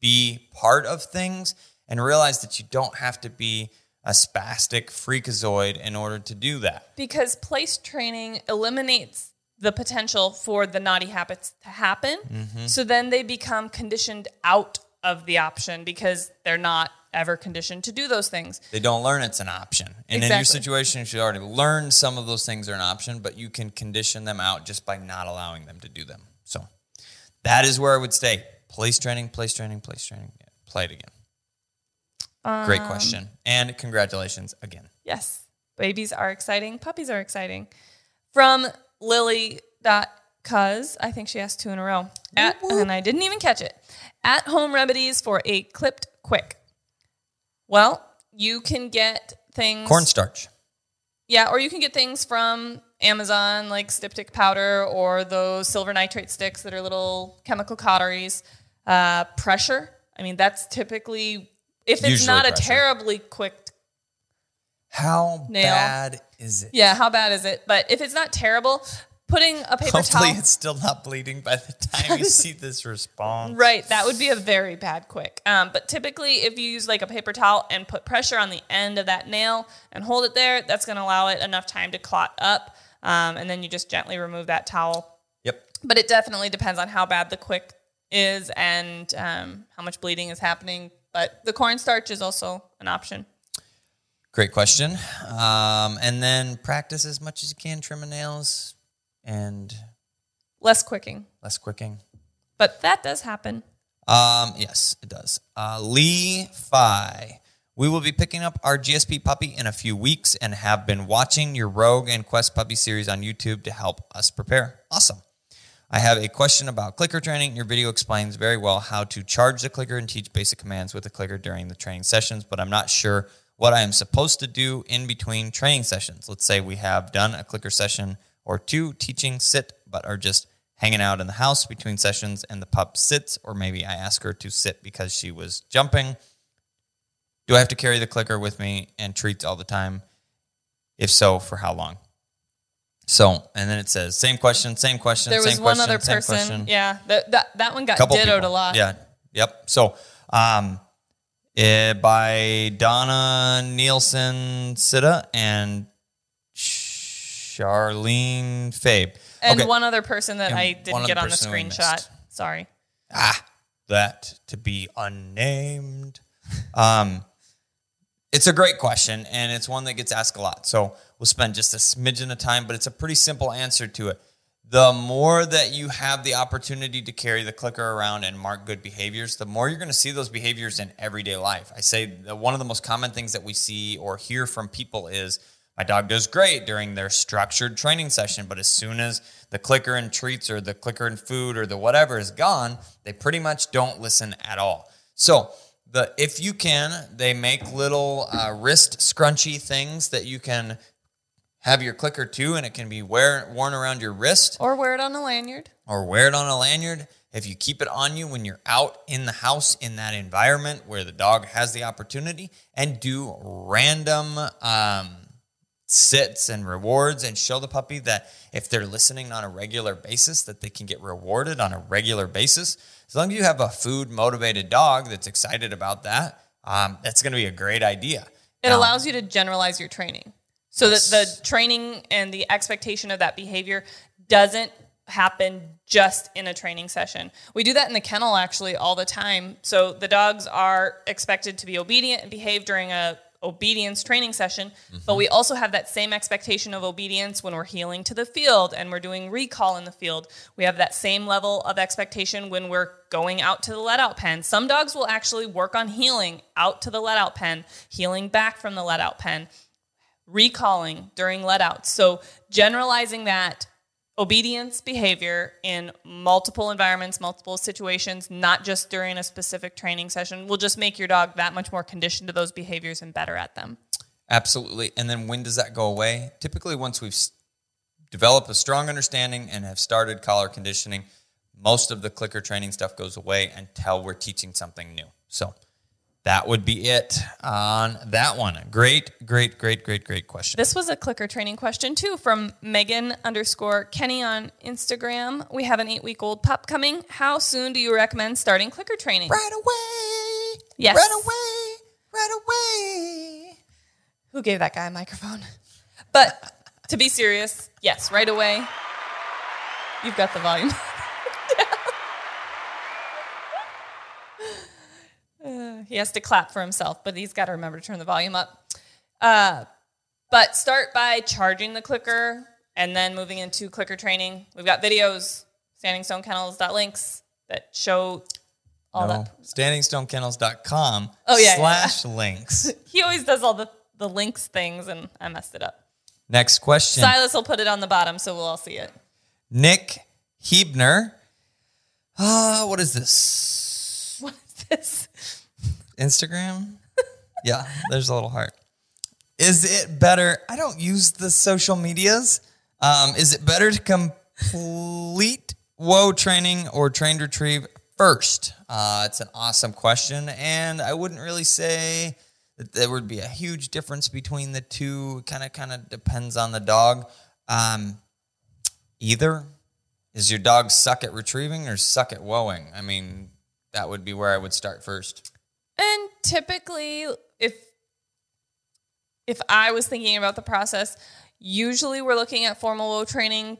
[0.00, 1.54] be part of things,
[1.88, 3.70] and realize that you don't have to be
[4.04, 6.94] a spastic freakazoid in order to do that.
[6.96, 12.18] because place training eliminates the potential for the naughty habits to happen.
[12.28, 12.66] Mm-hmm.
[12.66, 17.92] So then they become conditioned out of the option because they're not ever conditioned to
[17.92, 18.60] do those things.
[18.70, 19.88] They don't learn it's an option.
[20.08, 20.60] And in your Exactly.
[20.60, 23.70] situation, you should already learn some of those things are an option, but you can
[23.70, 26.22] condition them out just by not allowing them to do them.
[26.44, 26.66] So
[27.44, 28.44] that is where I would stay.
[28.68, 30.32] Place training, place training, place training.
[30.40, 31.10] Yeah, play it again.
[32.66, 33.28] Great Um, question.
[33.46, 34.88] And congratulations again.
[35.04, 35.40] Yes,
[35.76, 36.78] babies are exciting.
[36.78, 37.68] Puppies are exciting.
[38.32, 38.66] From
[39.00, 40.08] Lily dot
[40.42, 42.10] cuz I think she asked two in a row.
[42.36, 43.74] At, and I didn't even catch it.
[44.24, 46.56] At home remedies for a clipped quick.
[47.72, 48.04] Well,
[48.34, 50.48] you can get things Cornstarch.
[51.26, 56.30] Yeah, or you can get things from Amazon like styptic powder or those silver nitrate
[56.30, 58.42] sticks that are little chemical cauteries.
[58.86, 59.88] Uh, pressure.
[60.18, 61.50] I mean, that's typically
[61.86, 63.54] if it's Usually not a terribly quick
[64.90, 65.72] How Nail.
[65.72, 66.70] bad is it?
[66.74, 67.62] Yeah, how bad is it?
[67.66, 68.84] But if it's not terrible,
[69.32, 70.38] putting a paper Hopefully towel.
[70.38, 73.56] it's still not bleeding by the time you see this response.
[73.56, 75.40] Right, that would be a very bad quick.
[75.46, 78.60] Um, but typically, if you use like a paper towel and put pressure on the
[78.68, 81.90] end of that nail and hold it there, that's going to allow it enough time
[81.92, 82.76] to clot up.
[83.02, 85.18] Um, and then you just gently remove that towel.
[85.44, 85.64] Yep.
[85.82, 87.72] But it definitely depends on how bad the quick
[88.10, 90.90] is and um, how much bleeding is happening.
[91.14, 93.24] But the cornstarch is also an option.
[94.32, 94.92] Great question.
[95.26, 98.74] Um, and then practice as much as you can trimming nails
[99.24, 99.74] and
[100.60, 102.00] Less quicking, less quicking.
[102.58, 103.62] but that does happen.
[104.06, 105.40] Um, yes, it does.
[105.56, 107.40] Uh, Lee Fi.
[107.74, 111.06] We will be picking up our GSP puppy in a few weeks and have been
[111.06, 114.80] watching your Rogue and Quest puppy series on YouTube to help us prepare.
[114.90, 115.18] Awesome.
[115.90, 117.56] I have a question about clicker training.
[117.56, 121.04] Your video explains very well how to charge the clicker and teach basic commands with
[121.04, 124.46] the clicker during the training sessions, but I'm not sure what I am supposed to
[124.46, 126.28] do in between training sessions.
[126.28, 130.46] Let's say we have done a clicker session or two teaching sit, but are just
[130.76, 134.22] hanging out in the house between sessions and the pup sits, or maybe I ask
[134.24, 136.16] her to sit because she was jumping.
[137.46, 140.02] Do I have to carry the clicker with me and treats all the time?
[140.98, 141.98] If so, for how long?
[143.06, 145.30] So, and then it says same question, same question.
[145.30, 146.34] There was one question, other person.
[146.36, 146.64] question.
[146.68, 148.48] Yeah, that, that, that one got Couple dittoed people.
[148.48, 148.76] a lot.
[148.76, 148.94] Yeah.
[149.32, 149.64] Yep.
[149.66, 149.96] So,
[150.32, 150.80] um,
[151.56, 155.86] eh, by Donna Nielsen Sitta and
[157.52, 159.14] Charlene Fabe.
[159.42, 159.68] And okay.
[159.68, 162.08] one other person that And I didn't get on the screenshot.
[162.28, 162.66] Sorry.
[163.12, 163.44] ah,
[163.88, 166.20] that to be unnamed.
[166.74, 167.24] Um,
[168.32, 170.66] it's a great question, and it's one that gets asked a lot.
[170.66, 174.08] So we'll spend just a smidgen of time, but it's a pretty simple answer to
[174.08, 174.20] it.
[174.68, 178.82] The more that you have the opportunity to carry the clicker around and mark good
[178.82, 181.70] behaviors, the more you're going to see those behaviors in everyday life.
[181.76, 184.68] I say that one of the most common things that we see or hear from
[184.68, 185.38] people is
[185.76, 189.94] my dog does great during their structured training session, but as soon as the clicker
[189.94, 193.70] and treats or the clicker and food or the whatever is gone, they pretty much
[193.70, 194.90] don't listen at all.
[195.14, 195.50] So,
[195.90, 200.78] the if you can, they make little uh, wrist scrunchy things that you can
[201.60, 204.94] have your clicker to, and it can be wear, worn around your wrist Or wear
[204.94, 205.70] it on a lanyard.
[205.86, 207.08] or wear it on a lanyard.
[207.32, 210.82] If you keep it on you when you're out in the house in that environment
[210.86, 215.08] where the dog has the opportunity, and do random um,
[215.92, 220.42] sits and rewards, and show the puppy that if they're listening on a regular basis,
[220.42, 222.78] that they can get rewarded on a regular basis.
[223.06, 227.22] As long as you have a food motivated dog that's excited about that, um, that's
[227.22, 228.26] going to be a great idea.
[228.62, 230.32] It Now- allows you to generalize your training
[230.70, 231.10] so Yes.
[231.10, 233.84] that the training and the expectation of that behavior
[234.28, 234.72] doesn't
[235.08, 237.30] happen just in a training session.
[237.52, 239.58] We do that in the kennel actually all the time.
[239.60, 244.72] So the dogs are expected to be obedient and behave during a obedience training session,
[244.90, 245.16] but mm-hmm.
[245.16, 248.90] we also have that same expectation of obedience when we're heeling to the field and
[248.90, 250.28] we're doing recall in the field.
[250.56, 254.16] We have that same level of expectation when we're going out to the let out
[254.16, 254.42] pen.
[254.42, 258.58] Some dogs will actually work on heeling out to the let out pen, heeling back
[258.58, 259.48] from the let out pen
[260.26, 261.90] recalling during let outs.
[261.90, 262.20] So
[262.50, 263.66] generalizing that
[264.18, 270.56] obedience behavior in multiple environments, multiple situations, not just during a specific training session, will
[270.56, 273.78] just make your dog that much more conditioned to those behaviors and better at them.
[274.30, 274.92] Absolutely.
[274.96, 276.32] And then when does that go away?
[276.40, 277.32] Typically, once we've s-
[278.10, 281.04] develop a strong understanding and have started collar conditioning,
[281.58, 285.04] most of the clicker training stuff goes away until we're teaching something new.
[285.28, 285.54] So
[286.24, 288.56] that would be it on that one.
[288.70, 290.56] Great, great, great, great, great question.
[290.56, 295.52] This was a clicker training question too from Megan underscore Kenny on Instagram.
[295.52, 297.02] We have an eight week old pup coming.
[297.08, 299.30] How soon do you recommend starting clicker training?
[299.30, 300.62] Right away.
[300.76, 300.96] Yes.
[300.96, 301.88] Right away.
[302.14, 303.58] Right away.
[304.32, 305.40] Who gave that guy a microphone?
[306.12, 308.62] But to be serious, yes, right away.
[310.04, 310.70] You've got the volume.
[315.44, 318.04] Uh, he has to clap for himself, but he's got to remember to turn the
[318.04, 318.64] volume up.
[319.20, 319.64] Uh,
[320.30, 322.44] but start by charging the clicker
[322.76, 324.46] and then moving into clicker training.
[324.56, 325.44] We've got videos,
[325.84, 328.24] standingstonekennels.links that show
[328.94, 329.42] all No, that.
[329.42, 332.70] standingstonekennels.com Oh, yeah, yeah, slash links.
[332.86, 335.78] He always does all the, the links things, and I messed it up.
[336.28, 337.02] Next question.
[337.02, 338.90] Silas will put it on the bottom so we'll all see it.
[339.50, 339.98] Nick
[340.42, 341.12] Hebner.
[342.18, 344.18] Uh, what is this?
[344.20, 345.08] What is this?
[346.02, 346.76] Instagram?
[347.44, 348.52] yeah, there's a little heart.
[349.38, 350.38] Is it better?
[350.48, 352.40] I don't use the social medias.
[352.80, 358.54] Um, is it better to complete whoa training or trained retrieve first?
[358.68, 362.16] Uh, it's an awesome question, and I wouldn't really say
[362.58, 365.22] that there would be a huge difference between the two.
[365.26, 367.08] Kind of, kind of depends on the dog.
[367.48, 367.98] Um,
[369.00, 369.46] either
[370.14, 372.66] is your dog suck at retrieving or suck at whoaing?
[372.76, 373.30] I mean,
[373.72, 375.32] that would be where I would start first.
[375.82, 377.06] And typically,
[377.38, 377.54] if
[379.26, 380.96] if I was thinking about the process,
[381.38, 383.58] usually we're looking at formal whoa training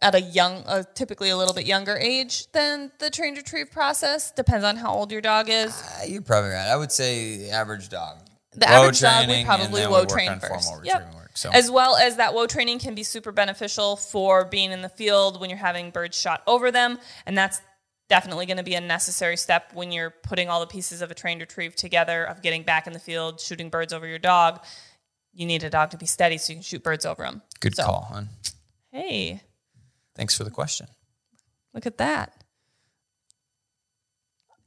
[0.00, 4.30] at a young, uh, typically a little bit younger age than the train retrieve process.
[4.30, 5.82] Depends on how old your dog is.
[5.82, 6.68] Uh, you're probably right.
[6.68, 8.18] I would say the average dog.
[8.52, 10.72] The Whoa average dog would probably whoa train first.
[10.84, 11.14] Yep.
[11.14, 11.30] work.
[11.34, 14.88] So As well as that whoa training can be super beneficial for being in the
[14.88, 16.98] field when you're having birds shot over them.
[17.26, 17.60] And that's
[18.08, 21.14] definitely going to be a necessary step when you're putting all the pieces of a
[21.14, 24.64] trained retrieve together of getting back in the field, shooting birds over your dog.
[25.34, 27.42] You need a dog to be steady so you can shoot birds over them.
[27.60, 28.28] good So, call, hon.
[28.90, 29.42] Hey,
[30.14, 30.88] Thanks for the question.
[31.74, 32.42] look at that.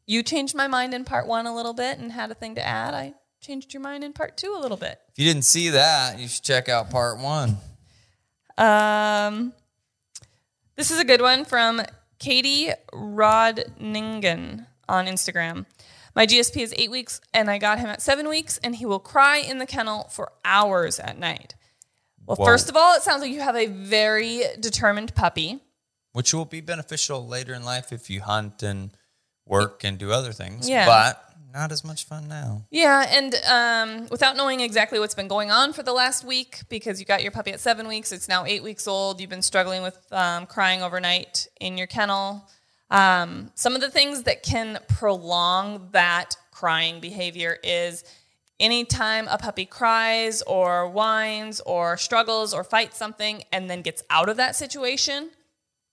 [0.05, 2.65] You changed my mind in part one a little bit and had a thing to
[2.65, 2.93] add.
[2.93, 4.99] I changed your mind in part two a little bit.
[5.11, 7.57] If you didn't see that, you should check out part one.
[8.57, 9.53] Um,
[10.75, 11.81] this is a good one from
[12.21, 15.65] Katie Rodningen on Instagram.
[16.15, 18.99] My GSP is eight weeks, and I got him at seven weeks, and he will
[18.99, 21.55] cry in the kennel for hours at night.
[22.27, 22.45] Well, Whoa.
[22.45, 25.61] first of all, it sounds like you have a very determined puppy.
[26.13, 28.91] Which will be beneficial later in life if you hunt and
[29.47, 30.69] work and do other things.
[30.69, 30.85] Yeah.
[30.85, 32.63] But not as much fun now.
[32.71, 36.99] Yeah, and um, without knowing exactly what's been going on for the last week, because
[36.99, 39.19] you got your puppy at seven weeks, it's now eight weeks old.
[39.19, 42.47] You've been struggling with um, crying overnight in your kennel.
[42.89, 48.03] Um, some of the things that can prolong that crying behavior is
[48.59, 54.29] anytime a puppy cries or whines or struggles or fights something and then gets out
[54.29, 55.29] of that situation,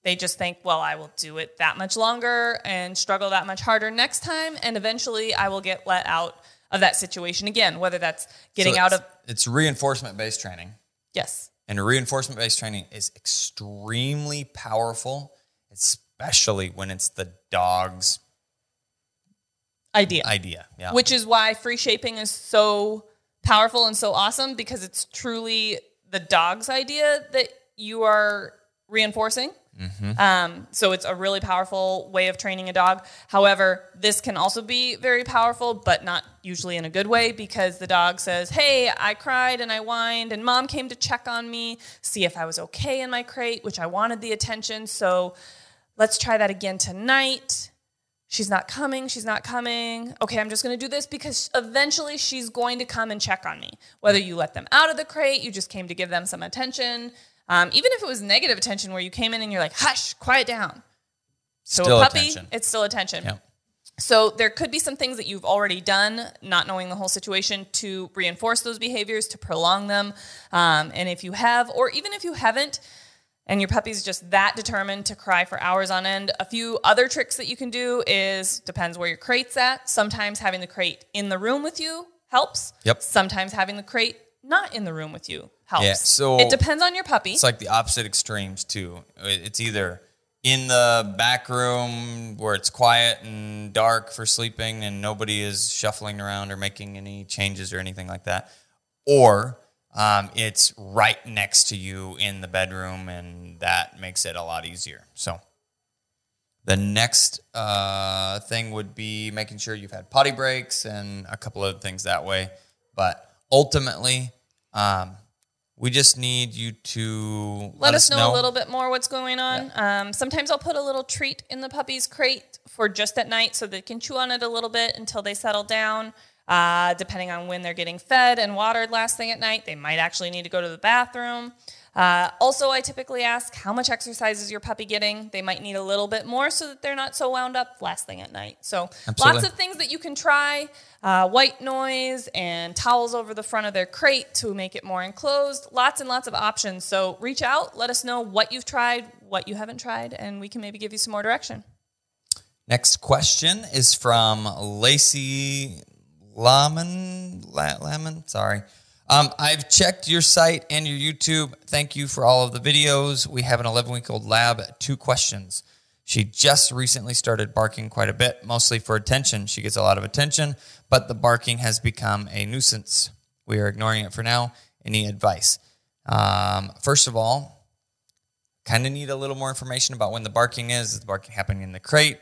[0.04, 3.60] they just think, well, I will do it that much longer and struggle that much
[3.60, 6.36] harder next time, and eventually I will get let out
[6.70, 10.74] of that situation again, whether that's getting So out of, it's- It's reinforcement based training.
[11.14, 15.32] yes, And reinforcement based training is extremely powerful,
[15.70, 18.20] especially when it's the dog's
[19.94, 20.22] idea.
[20.24, 20.66] idea.
[20.78, 20.92] Yeah.
[20.92, 23.04] Which is why free shaping is so
[23.42, 25.78] powerful and so awesome because it's truly
[26.10, 28.52] the dog's idea that you are
[28.88, 29.50] reinforcing.
[30.18, 33.04] Um, so it's a really powerful way of training a dog.
[33.28, 37.78] However, this can also be very powerful, but not usually in a good way because
[37.78, 41.50] the dog says, Hey, I cried and I whined, and mom came to check on
[41.50, 44.86] me, see if I was okay in my crate, which I wanted the attention.
[44.86, 45.34] So
[45.96, 47.70] let's try that again tonight
[48.28, 52.16] she's not coming she's not coming okay i'm just going to do this because eventually
[52.16, 53.70] she's going to come and check on me
[54.00, 56.42] whether you let them out of the crate you just came to give them some
[56.42, 57.10] attention
[57.48, 60.14] um, even if it was negative attention where you came in and you're like hush
[60.14, 60.82] quiet down
[61.64, 62.46] so Still a puppy attention.
[62.52, 63.38] it's still attention Yeah.
[63.98, 67.66] so there could be some things that you've already done, not knowing the whole situation,
[67.72, 70.14] to reinforce those behaviors, to prolong them.
[70.52, 72.80] Um, and if you have, or even if you haven't,
[73.46, 77.08] and your puppy's just that determined to cry for hours on end, a few other
[77.08, 79.88] tricks that you can do is depends where your crate's at.
[79.88, 82.72] Sometimes having the crate in the room with you helps.
[82.84, 83.02] Yep.
[83.02, 85.84] Sometimes having the crate not in the room with you helps.
[85.84, 87.32] Yeah, so- it depends on your puppy.
[87.32, 89.04] It's like the opposite extremes too.
[89.18, 90.00] It's either
[90.42, 96.20] in the back room where it's quiet and dark for sleeping and nobody is shuffling
[96.20, 98.50] around or making any changes or anything like that,
[99.06, 99.58] or
[99.94, 104.64] um, it's right next to you in the bedroom, and that makes it a lot
[104.64, 105.04] easier.
[105.14, 105.38] So,
[106.64, 111.64] the next uh, thing would be making sure you've had potty breaks and a couple
[111.64, 112.50] of things that way.
[112.94, 114.30] But ultimately,
[114.72, 115.16] um,
[115.78, 119.70] we just need you to let, us know, a little bit more what's going on.
[119.74, 123.54] Um, sometimes I'll put a little treat in the puppy's crate for just at night
[123.54, 126.12] so they can chew on it a little bit until they settle down.
[126.48, 129.98] Uh, depending on when they're getting fed and watered last thing at night, they might
[129.98, 131.52] actually need to go to the bathroom.
[131.94, 135.30] Uh, also, I typically ask how much exercise is your puppy getting?
[135.32, 138.06] They might need a little bit more so that they're not so wound up last
[138.06, 138.58] thing at night.
[138.60, 139.24] So, Absolutely.
[139.24, 140.68] lots of things that you can try
[141.02, 145.02] uh, white noise and towels over the front of their crate to make it more
[145.02, 145.68] enclosed.
[145.72, 146.84] Lots and lots of options.
[146.84, 150.48] So, reach out, let us know what you've tried, what you haven't tried, and we
[150.48, 151.64] can maybe give you some more direction.
[152.68, 155.82] Next question is from Lacey
[156.34, 157.40] Laman.
[157.50, 158.62] Laman, sorry.
[159.10, 161.54] Um, I've checked your site and your YouTube.
[161.66, 163.26] Thank you for all of the videos.
[163.26, 164.60] We have an 11 week old lab.
[164.78, 165.62] Two questions.
[166.04, 169.46] She just recently started barking quite a bit, mostly for attention.
[169.46, 170.56] She gets a lot of attention,
[170.90, 173.10] but the barking has become a nuisance.
[173.46, 174.52] We are ignoring it for now.
[174.84, 175.58] Any advice?
[176.04, 177.66] Um, first of all,
[178.66, 180.92] kind of need a little more information about when the barking is.
[180.92, 182.18] Is the barking happening in the crate?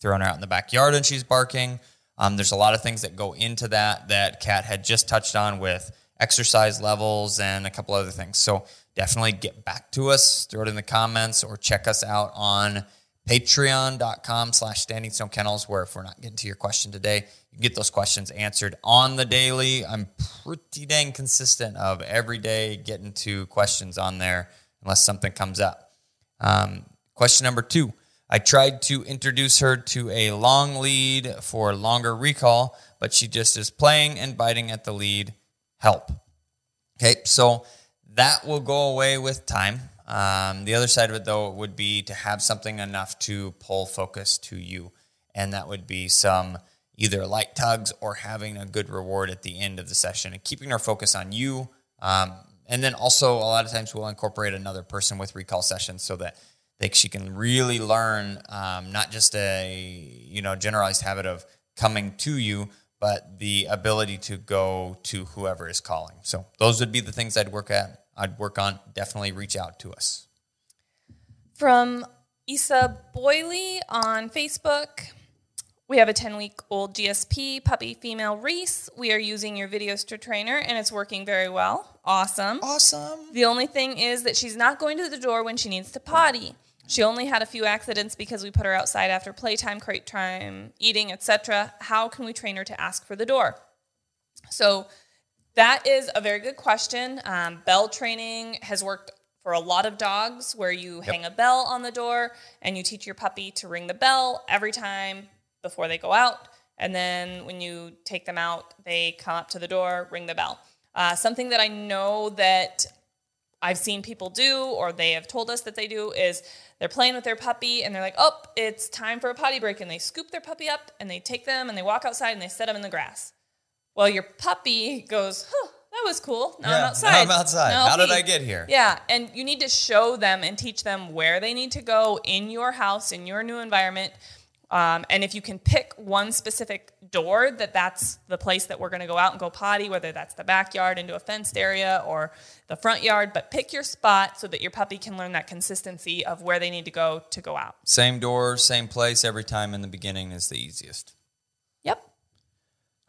[0.00, 1.78] Throwing her out in the backyard and she's barking?
[2.16, 5.36] Um, there's a lot of things that go into that that Kat had just touched
[5.36, 5.90] on with
[6.22, 8.38] exercise levels and a couple other things.
[8.38, 8.64] So
[8.94, 12.84] definitely get back to us, throw it in the comments, or check us out on
[13.28, 17.58] patreon.com slash standing stone kennels, where if we're not getting to your question today, you
[17.58, 19.84] get those questions answered on the daily.
[19.84, 20.08] I'm
[20.44, 24.48] pretty dang consistent of every day getting to questions on there
[24.82, 25.92] unless something comes up.
[26.40, 27.92] Um, question number two
[28.30, 33.58] I tried to introduce her to a long lead for longer recall, but she just
[33.58, 35.34] is playing and biting at the lead.
[35.82, 36.12] Help.
[36.96, 37.66] Okay, so
[38.14, 39.80] that will go away with time.
[40.06, 43.86] Um, the other side of it, though, would be to have something enough to pull
[43.86, 44.92] focus to you.
[45.34, 46.58] And that would be some
[46.96, 50.44] either light tugs or having a good reward at the end of the session and
[50.44, 51.68] keeping our focus on you.
[52.00, 52.32] Um,
[52.66, 56.14] and then also, a lot of times, we'll incorporate another person with recall sessions so
[56.16, 56.36] that
[56.78, 61.44] that she can really learn um, not just a you know generalized habit of
[61.76, 62.68] coming to you,
[63.02, 66.14] but the ability to go to whoever is calling.
[66.22, 68.04] So those would be the things I'd work at.
[68.16, 68.78] I'd work on.
[68.94, 70.28] Definitely reach out to us.
[71.56, 72.06] From
[72.46, 75.10] Isa Boyley on Facebook.
[75.88, 78.88] We have a 10 week old GSP puppy female Reese.
[78.96, 81.98] We are using your Videoster trainer and it's working very well.
[82.04, 82.60] Awesome.
[82.62, 83.18] Awesome.
[83.32, 86.00] The only thing is that she's not going to the door when she needs to
[86.00, 86.54] potty.
[86.86, 90.72] She only had a few accidents because we put her outside after playtime, crate time,
[90.78, 91.72] eating, etc.
[91.80, 93.56] How can we train her to ask for the door?
[94.50, 94.86] So
[95.54, 97.20] that is a very good question.
[97.24, 99.12] Um, bell training has worked
[99.42, 101.04] for a lot of dogs where you yep.
[101.06, 104.44] hang a bell on the door and you teach your puppy to ring the bell
[104.48, 105.28] every time
[105.62, 106.48] before they go out.
[106.78, 110.34] And then when you take them out, they come up to the door, ring the
[110.34, 110.60] bell.
[110.94, 112.86] Uh, something that I know that
[113.62, 116.42] I've seen people do, or they have told us that they do, is
[116.78, 119.80] they're playing with their puppy and they're like, oh, it's time for a potty break.
[119.80, 122.42] And they scoop their puppy up and they take them and they walk outside and
[122.42, 123.32] they set them in the grass.
[123.94, 126.56] Well, your puppy goes, huh, that was cool.
[126.60, 127.10] Now yeah, I'm outside.
[127.10, 127.70] Now I'm outside.
[127.70, 128.66] Now How did I get here?
[128.68, 128.98] Yeah.
[129.08, 132.50] And you need to show them and teach them where they need to go in
[132.50, 134.12] your house, in your new environment
[134.72, 138.88] um, and if you can pick one specific door that that's the place that we're
[138.88, 142.02] going to go out and go potty, whether that's the backyard into a fenced area
[142.06, 142.32] or
[142.68, 146.24] the front yard, but pick your spot so that your puppy can learn that consistency
[146.24, 147.76] of where they need to go to go out.
[147.84, 151.14] Same door, same place every time in the beginning is the easiest.
[151.84, 152.02] Yep.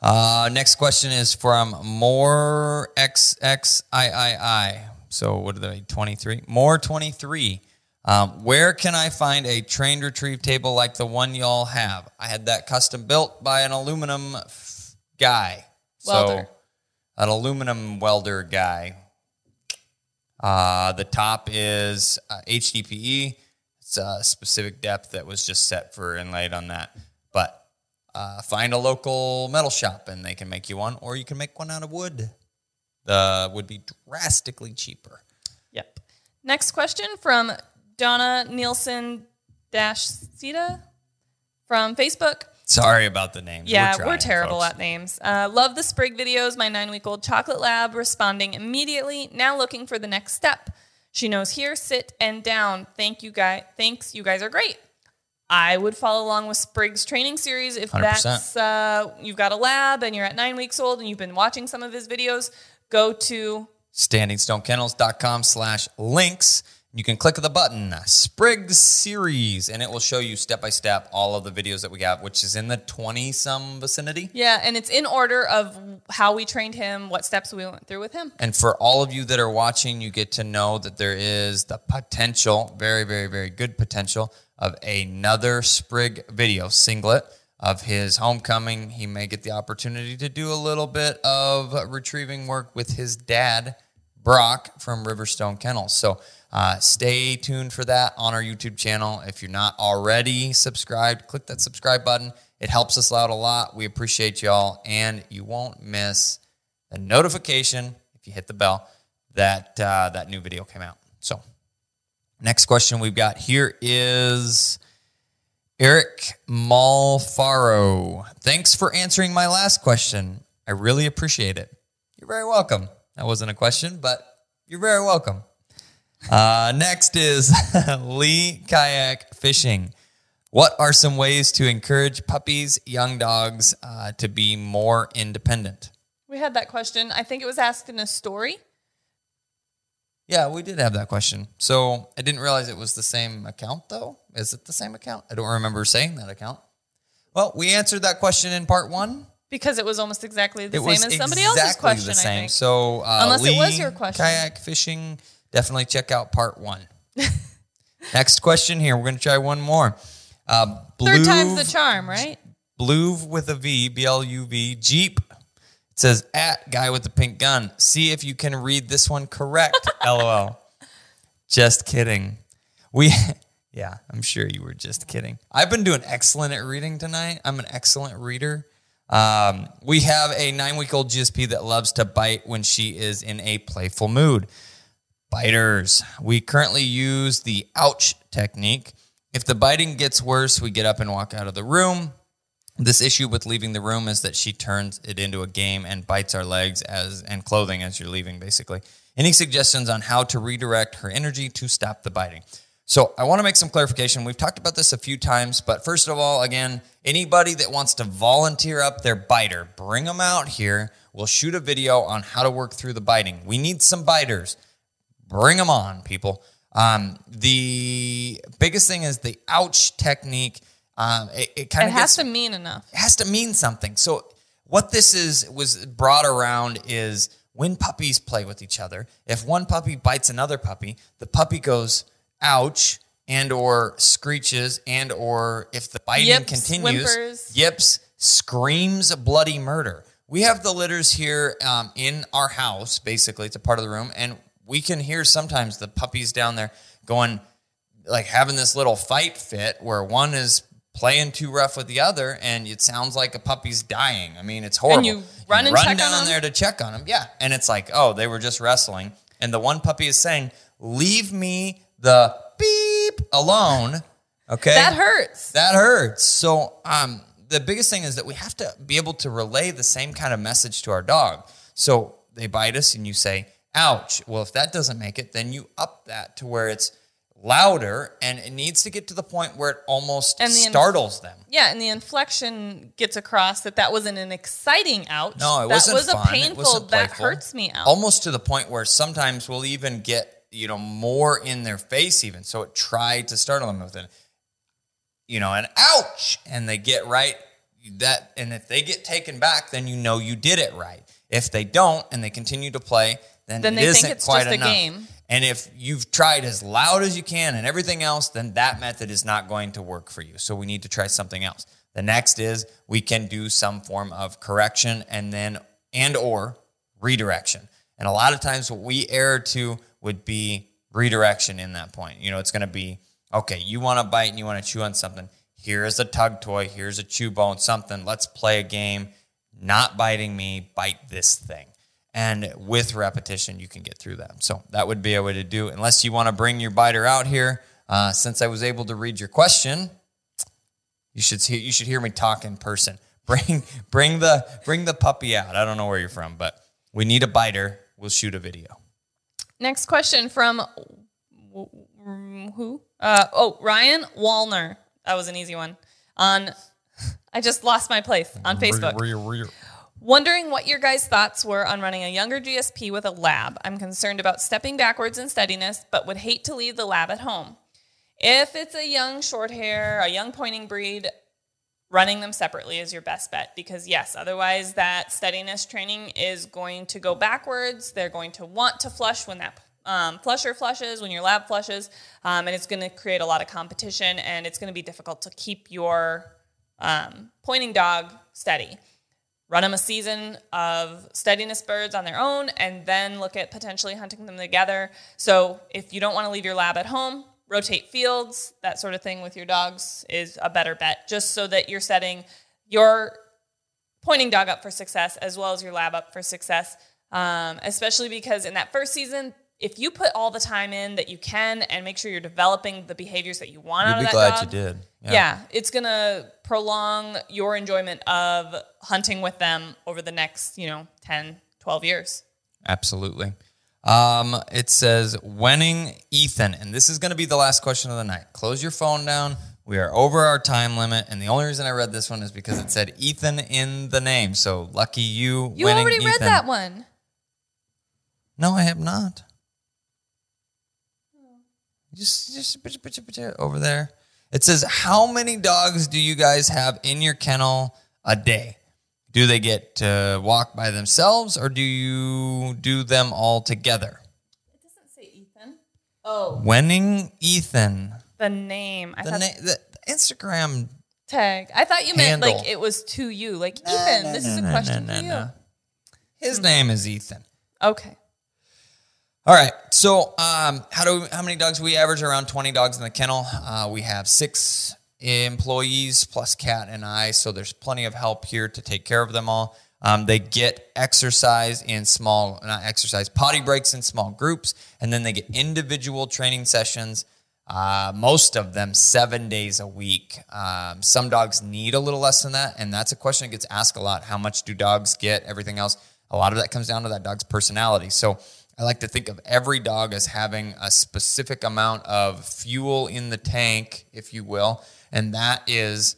[0.02, 4.82] Uh, next question is from more XXIII.
[5.08, 5.86] So what are they?
[5.88, 6.42] 23?
[6.46, 7.62] More 23.
[8.06, 12.10] Um, where can I find a trained retrieve table like the one y'all have?
[12.20, 15.66] I had that custom built by an aluminum f- guy.
[16.06, 16.48] Welder.
[16.48, 16.56] So,
[17.18, 18.98] an aluminum welder guy.
[20.42, 23.36] Uh, the top is uh, HDPE.
[23.80, 26.96] It's a specific depth that was just set for inlaid on that.
[27.32, 27.64] But
[28.14, 31.38] uh, find a local metal shop and they can make you one, or you can
[31.38, 32.30] make one out of wood.
[33.06, 35.22] The would be drastically cheaper.
[35.72, 36.00] Yep.
[36.44, 37.52] Next question from
[37.98, 39.26] Donna Nielsen
[39.72, 40.82] Dash Sita
[41.68, 42.44] from Facebook.
[42.66, 43.70] Sorry about the names.
[43.70, 44.72] Yeah, we're, trying, we're terrible folks.
[44.72, 45.20] at names.
[45.22, 46.58] Uh, love the Sprig videos.
[46.58, 49.30] My nine week old chocolate lab responding immediately.
[49.34, 50.70] Now looking for the next step.
[51.12, 52.88] She knows here, sit, and down.
[52.98, 53.64] Thank you, guys.
[53.78, 54.78] Thanks, you guys are great.
[55.50, 58.02] I would follow along with Sprig's training series if 100%.
[58.24, 61.36] that's uh, you've got a lab and you're at nine weeks old and you've been
[61.36, 62.50] watching some of his videos.
[62.90, 66.64] Go to standingstonekennels.com slash links.
[66.96, 71.10] You can click the button Sprig's Series, and it will show you step by step
[71.12, 74.30] all of the videos that we have, which is in the 20 some vicinity.
[74.32, 75.76] Yeah, and it's in order of
[76.12, 78.32] how we trained him, what steps we went through with him.
[78.38, 81.64] And for all of you that are watching, you get to know that there is
[81.64, 87.24] the potential, very, very, very good potential of another Sprig video singlet
[87.60, 88.92] of his homecoming.
[88.92, 93.16] He may get the opportunity to do a little bit of retrieving work with his
[93.16, 93.78] dad,
[94.24, 95.94] Brock from Riverstone Kennels.
[95.94, 96.20] So
[96.52, 99.22] uh, stay tuned for that on our YouTube channel.
[99.26, 102.32] If you're not already subscribed, click that subscribe button.
[102.60, 103.76] It helps us out a lot.
[103.76, 106.40] We appreciate y'all, and you won't miss
[106.92, 108.88] the notification if you hit the bell
[109.34, 110.98] that uh, that new video came out.
[111.20, 111.42] So,
[112.40, 114.80] next question we've got here is
[115.80, 118.26] Eric Malfaro.
[118.40, 120.44] Thanks for answering my last question.
[120.68, 121.76] I really appreciate it.
[122.20, 122.88] You're very welcome.
[123.16, 124.26] That wasn't a question, but
[124.68, 125.44] you're very welcome.
[126.32, 127.54] Uh, next is
[128.02, 129.94] Lee Kayak Fishing.
[130.50, 135.92] What are some ways to encourage puppies, young dogs uh, to be more independent?
[136.28, 137.12] We had that question.
[137.12, 138.58] I think it was asked in a story.
[140.28, 141.48] Yeah, we did have that question.
[141.58, 144.20] So I didn't realize it was the same account, though.
[144.34, 145.26] Is it the same account?
[145.30, 146.60] I don't remember saying that account.
[147.36, 149.28] Well, we answered that question in part one.
[149.54, 152.06] Because it was almost exactly the It same as somebody exactly else's question.
[152.06, 152.40] the I same.
[152.40, 152.50] think.
[152.50, 154.26] So uh, Unless it was your question.
[154.26, 155.20] Kayak fishing.
[155.52, 156.82] Definitely check out part one.
[158.16, 158.98] Next question here.
[158.98, 159.96] We're going to try one more.
[160.48, 162.38] Uh, Third time's the charm, right?
[162.82, 165.20] Bluv with a V, B L U V, Jeep.
[165.30, 167.70] It says at guy with the pink gun.
[167.78, 169.88] See if you can read this one correct.
[170.04, 170.60] LOL.
[171.48, 172.40] Just kidding.
[172.92, 173.12] We,
[173.72, 175.38] yeah, I'm sure you were just kidding.
[175.52, 177.40] I've been doing excellent at reading tonight.
[177.46, 178.66] I'm an excellent reader.
[179.14, 183.22] Um, we have a nine week old GSP that loves to bite when she is
[183.22, 184.48] in a playful mood.
[185.30, 186.02] Biters.
[186.20, 188.94] We currently use the ouch technique.
[189.32, 192.14] If the biting gets worse, we get up and walk out of the room.
[192.80, 196.08] This issue with leaving the room is that she turns it into a game and
[196.08, 198.82] bites our legs as and clothing as you're leaving, basically.
[199.16, 202.42] Any suggestions on how to redirect her energy to stop the biting?
[202.86, 204.26] So I want to make some clarification.
[204.26, 207.94] We've talked about this a few times, but first of all, again, anybody that wants
[207.96, 210.92] to volunteer up their biter, bring them out here.
[211.14, 213.46] We'll shoot a video on how to work through the biting.
[213.46, 214.58] We need some biters
[215.34, 220.60] bring them on people um, the biggest thing is the ouch technique
[220.98, 222.86] um, it, it kind of has gets to mean enough.
[222.94, 224.26] it has to mean something so
[224.66, 229.66] what this is was brought around is when puppies play with each other if one
[229.66, 232.06] puppy bites another puppy the puppy goes
[232.44, 237.58] ouch and or screeches and or if the biting Yips, continues whimpers.
[237.58, 240.04] yips screams bloody murder.
[240.28, 243.48] We have the litters here um, in our house basically.
[243.48, 246.72] It's a part of the room and we can hear sometimes the puppies down there
[247.06, 247.40] going
[248.06, 250.64] like having this little fight fit where one is
[250.94, 254.34] playing too rough with the other and it sounds like a puppy's dying.
[254.38, 254.98] I mean it's horrible.
[254.98, 257.26] And you run and run down there to check on them yeah.
[257.40, 259.14] And it's like oh they were just wrestling.
[259.40, 264.02] And the one puppy is saying leave me the beep alone
[264.50, 265.52] okay That hurts.
[265.54, 266.24] that hurts.
[266.24, 269.84] So, um, the biggest thing is that we have to be able to relay the
[269.84, 271.48] same kind of message to our dog.
[271.74, 275.54] So they bite us, and you say, "Ouch!" Well, if that doesn't make it, then
[275.54, 276.92] you up that to where it's
[277.44, 281.20] louder, and it needs to get to the point where it almost And the- startles
[281.20, 281.38] them.
[281.50, 285.36] Yeah, and the inflection gets across that that wasn't an exciting ouch.
[285.38, 286.26] No, it that wasn't was fun.
[286.28, 286.80] a painful.
[286.88, 287.86] that hurts me out.
[287.86, 292.24] almost to the point where sometimes we'll even get you know more in their face
[292.24, 292.44] even.
[292.44, 294.08] So it tried to startle them with it.
[295.28, 296.38] You know an ouch!
[296.46, 297.36] And they get right
[297.98, 301.02] that and if they get taken back then you know you did it right.
[301.30, 303.18] If they don't and they continue to play
[303.48, 304.68] then, Then it they think isn't it's quite just a enough.
[304.70, 305.08] game.
[305.30, 309.12] and if you've tried as loud as you can and everything else then that method
[309.12, 310.38] is not going to work for you.
[310.38, 311.66] So we need to try something else.
[311.94, 315.58] The next is we can do some form of correction and then
[315.92, 316.56] and or
[317.02, 317.68] redirection.
[317.98, 322.20] And a lot of times what we err to would be redirection in that point.
[322.20, 323.00] You know it's going to be
[323.34, 325.30] okay you want to bite and you want to chew on something.
[325.56, 326.68] Here's a tug toy.
[326.68, 328.06] Here's a chew bone something.
[328.06, 329.10] Let's play a game.
[329.60, 331.68] Not biting me bite this thing.
[332.14, 334.44] And with repetition you can get through that.
[334.44, 337.06] So that would be a way to do unless you want to bring your biter
[337.06, 339.90] out here uh, since i was able to read your question
[341.14, 342.98] you should see you should hear me talk in person.
[343.26, 345.56] Bring bring the bring the puppy out.
[345.56, 346.60] I don't know where you're from but
[346.92, 347.80] we need a biter.
[347.96, 348.83] We'll shoot a video
[349.64, 350.62] Next question from
[352.04, 352.82] who?
[353.00, 354.76] Uh, oh, Ryan Wallner.
[355.06, 355.78] That was an easy one.
[356.18, 356.50] On,
[357.34, 359.00] I just lost my place on Facebook.
[360.02, 363.58] Wondering what your guys' thoughts were on running a younger GSP with a lab.
[363.64, 367.22] I'm concerned about stepping backwards in steadiness, but would hate to leave the lab at
[367.22, 367.56] home.
[368.20, 371.08] If it's a young short hair, a young pointing breed,
[371.94, 376.88] running them separately is your best bet because, yes, otherwise that steadiness training is going
[376.88, 377.92] to go backwards.
[377.92, 381.92] They're going to want to flush when that um, flusher flushes, when your lab flushes,
[382.24, 384.82] um, and it's going to create a lot of competition and it's going to be
[384.82, 386.26] difficult to keep your
[386.80, 388.76] um, pointing dog steady.
[389.50, 393.94] Run them a season of steadiness birds on their own and then look at potentially
[393.94, 394.90] hunting them together.
[395.18, 398.96] So if you don't want to leave your lab at home, rotate fields, that sort
[398.96, 402.26] of thing with your dogs is a better bet, just so that you're setting
[402.68, 403.16] your
[404.04, 406.76] pointing dog up for success as well as your lab up for success.
[407.12, 411.10] Um, especially because in that first season, if you put all the time in that
[411.10, 414.04] you can and make sure you're developing the behaviors that you want You'd out of
[414.06, 414.78] that glad dog, you did.
[415.04, 415.12] Yeah.
[415.12, 415.40] yeah.
[415.52, 421.40] it's gonna prolong your enjoyment of hunting with them over the next, you know, 10,
[421.60, 422.24] 12 years.
[422.68, 423.34] Absolutely.
[423.84, 427.98] Um, it says winning Ethan, and this is going to be the last question of
[427.98, 428.24] the night.
[428.32, 429.36] Close your phone down.
[429.66, 432.32] We are over our time limit, and the only reason I read this one is
[432.32, 434.36] because it said Ethan in the name.
[434.36, 435.54] So lucky you.
[435.56, 436.86] You already read that one.
[438.38, 439.24] No, I have not.
[441.94, 443.92] Just, just put- put- put- put- over there.
[444.32, 448.58] It says, "How many dogs do you guys have in your kennel a day?
[449.14, 454.02] Do they get to walk by themselves, or do you do them all together?"
[454.54, 455.56] It doesn't say Ethan.
[456.04, 457.94] Oh, Winning Ethan.
[458.18, 458.94] the name.
[458.98, 460.70] I The, thought na- the Instagram.
[461.08, 461.50] tag.
[461.54, 463.38] I thought you meant like it was to you.
[463.38, 465.08] Like Ethan, this is a No, no, question no, for you.
[465.10, 465.30] no.
[466.18, 467.24] His name is Ethan.
[467.62, 467.96] Okay.
[469.26, 469.52] All right.
[469.72, 472.02] So, um, how do we, how many dogs we average?
[472.02, 473.26] Around twenty dogs in the kennel.
[473.32, 478.48] Uh, we have six employees plus Kat and I, so there's plenty of help here
[478.48, 479.58] to take care of them all.
[479.82, 485.04] Um, they get exercise in small, not exercise, potty breaks in small groups, and then
[485.04, 487.04] they get individual training sessions.
[487.46, 490.20] Uh, most of them seven days a week.
[490.32, 493.46] Um, some dogs need a little less than that, and that's a question that gets
[493.52, 494.06] asked a lot.
[494.06, 495.24] How much do dogs get?
[495.24, 495.76] Everything else.
[496.10, 497.90] A lot of that comes down to that dog's personality.
[497.90, 498.20] So
[498.58, 503.10] I like to think of every dog as having a specific amount of fuel in
[503.10, 504.64] the tank, if you will,
[504.94, 505.98] and that is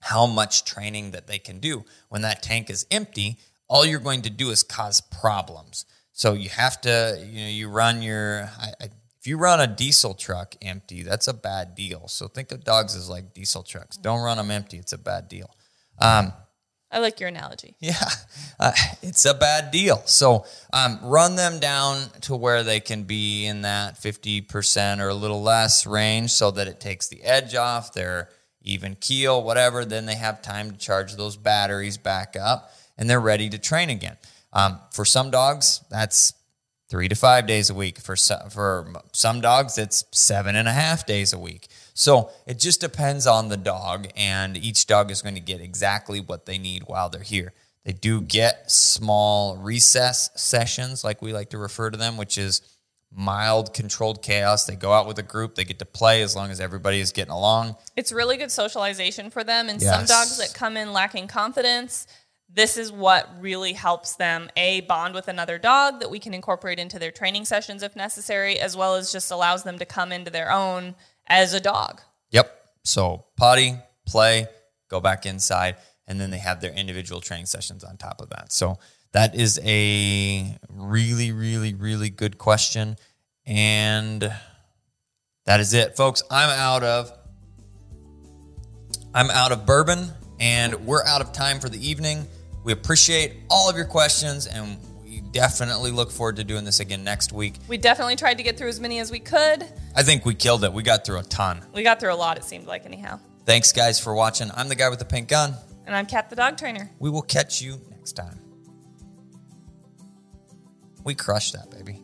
[0.00, 1.84] how much training that they can do.
[2.10, 3.38] When that tank is empty,
[3.68, 5.86] all you're going to do is cause problems.
[6.12, 8.84] So you have to, you know, you run your, I, I,
[9.18, 12.08] if you run a diesel truck empty, that's a bad deal.
[12.08, 13.96] So think of dogs as like diesel trucks.
[13.96, 14.76] Don't run them empty.
[14.78, 15.50] It's a bad deal.
[15.98, 16.32] Um,
[16.90, 17.74] I like your analogy.
[17.80, 18.08] yeah,
[18.58, 18.72] uh,
[19.02, 20.02] it's a bad deal.
[20.06, 25.14] So um, run them down to where they can be in that 50% or a
[25.14, 28.30] little less range so that it takes the edge off, their
[28.62, 29.84] even keel, whatever.
[29.84, 33.90] Then they have time to charge those batteries back up and they're ready to train
[33.90, 34.16] again.
[34.52, 36.32] Um, for some dogs, that's
[36.88, 37.98] three to five days a week.
[37.98, 41.68] For for some dogs, it's seven and a half days a week.
[41.98, 46.20] So it just depends on the dog, and each dog is going to get exactly
[46.20, 47.54] what they need while they're here.
[47.84, 52.60] They do get small recess sessions, like we like to refer to them, which is
[53.10, 54.66] mild controlled chaos.
[54.66, 57.12] They go out with a group, they get to play as long as everybody is
[57.12, 57.76] getting along.
[57.96, 59.70] It's really good socialization for them.
[59.70, 62.06] And some dogs that come in lacking confidence,
[62.52, 66.78] this is what really helps them a bond with another dog that we can incorporate
[66.78, 70.30] into their training sessions if necessary, as well as just allows them to come into
[70.30, 70.94] their own
[71.26, 72.00] as a dog.
[72.30, 72.52] Yep.
[72.84, 73.76] So potty,
[74.06, 74.46] play,
[74.88, 75.76] go back inside,
[76.06, 78.52] and then they have their individual training sessions on top of that.
[78.52, 78.78] So
[79.12, 82.96] that is a really, really, really good question.
[83.44, 84.32] And
[85.46, 86.22] that is it, folks.
[86.30, 87.12] I'm out of
[89.14, 92.26] I'm out of bourbon and we're out of time for the evening.
[92.64, 94.76] We appreciate all of your questions and
[95.36, 97.56] definitely look forward to doing this again next week.
[97.68, 99.66] We definitely tried to get through as many as we could.
[99.94, 100.72] I think we killed it.
[100.72, 101.62] We got through a ton.
[101.74, 103.20] We got through a lot, it seemed like, anyhow.
[103.44, 104.50] Thanks, guys, for watching.
[104.54, 105.54] I'm the guy with the pink gun.
[105.86, 106.90] And I'm Kat the dog trainer.
[106.98, 108.40] We will catch you next time.
[111.04, 112.02] We crushed that, baby.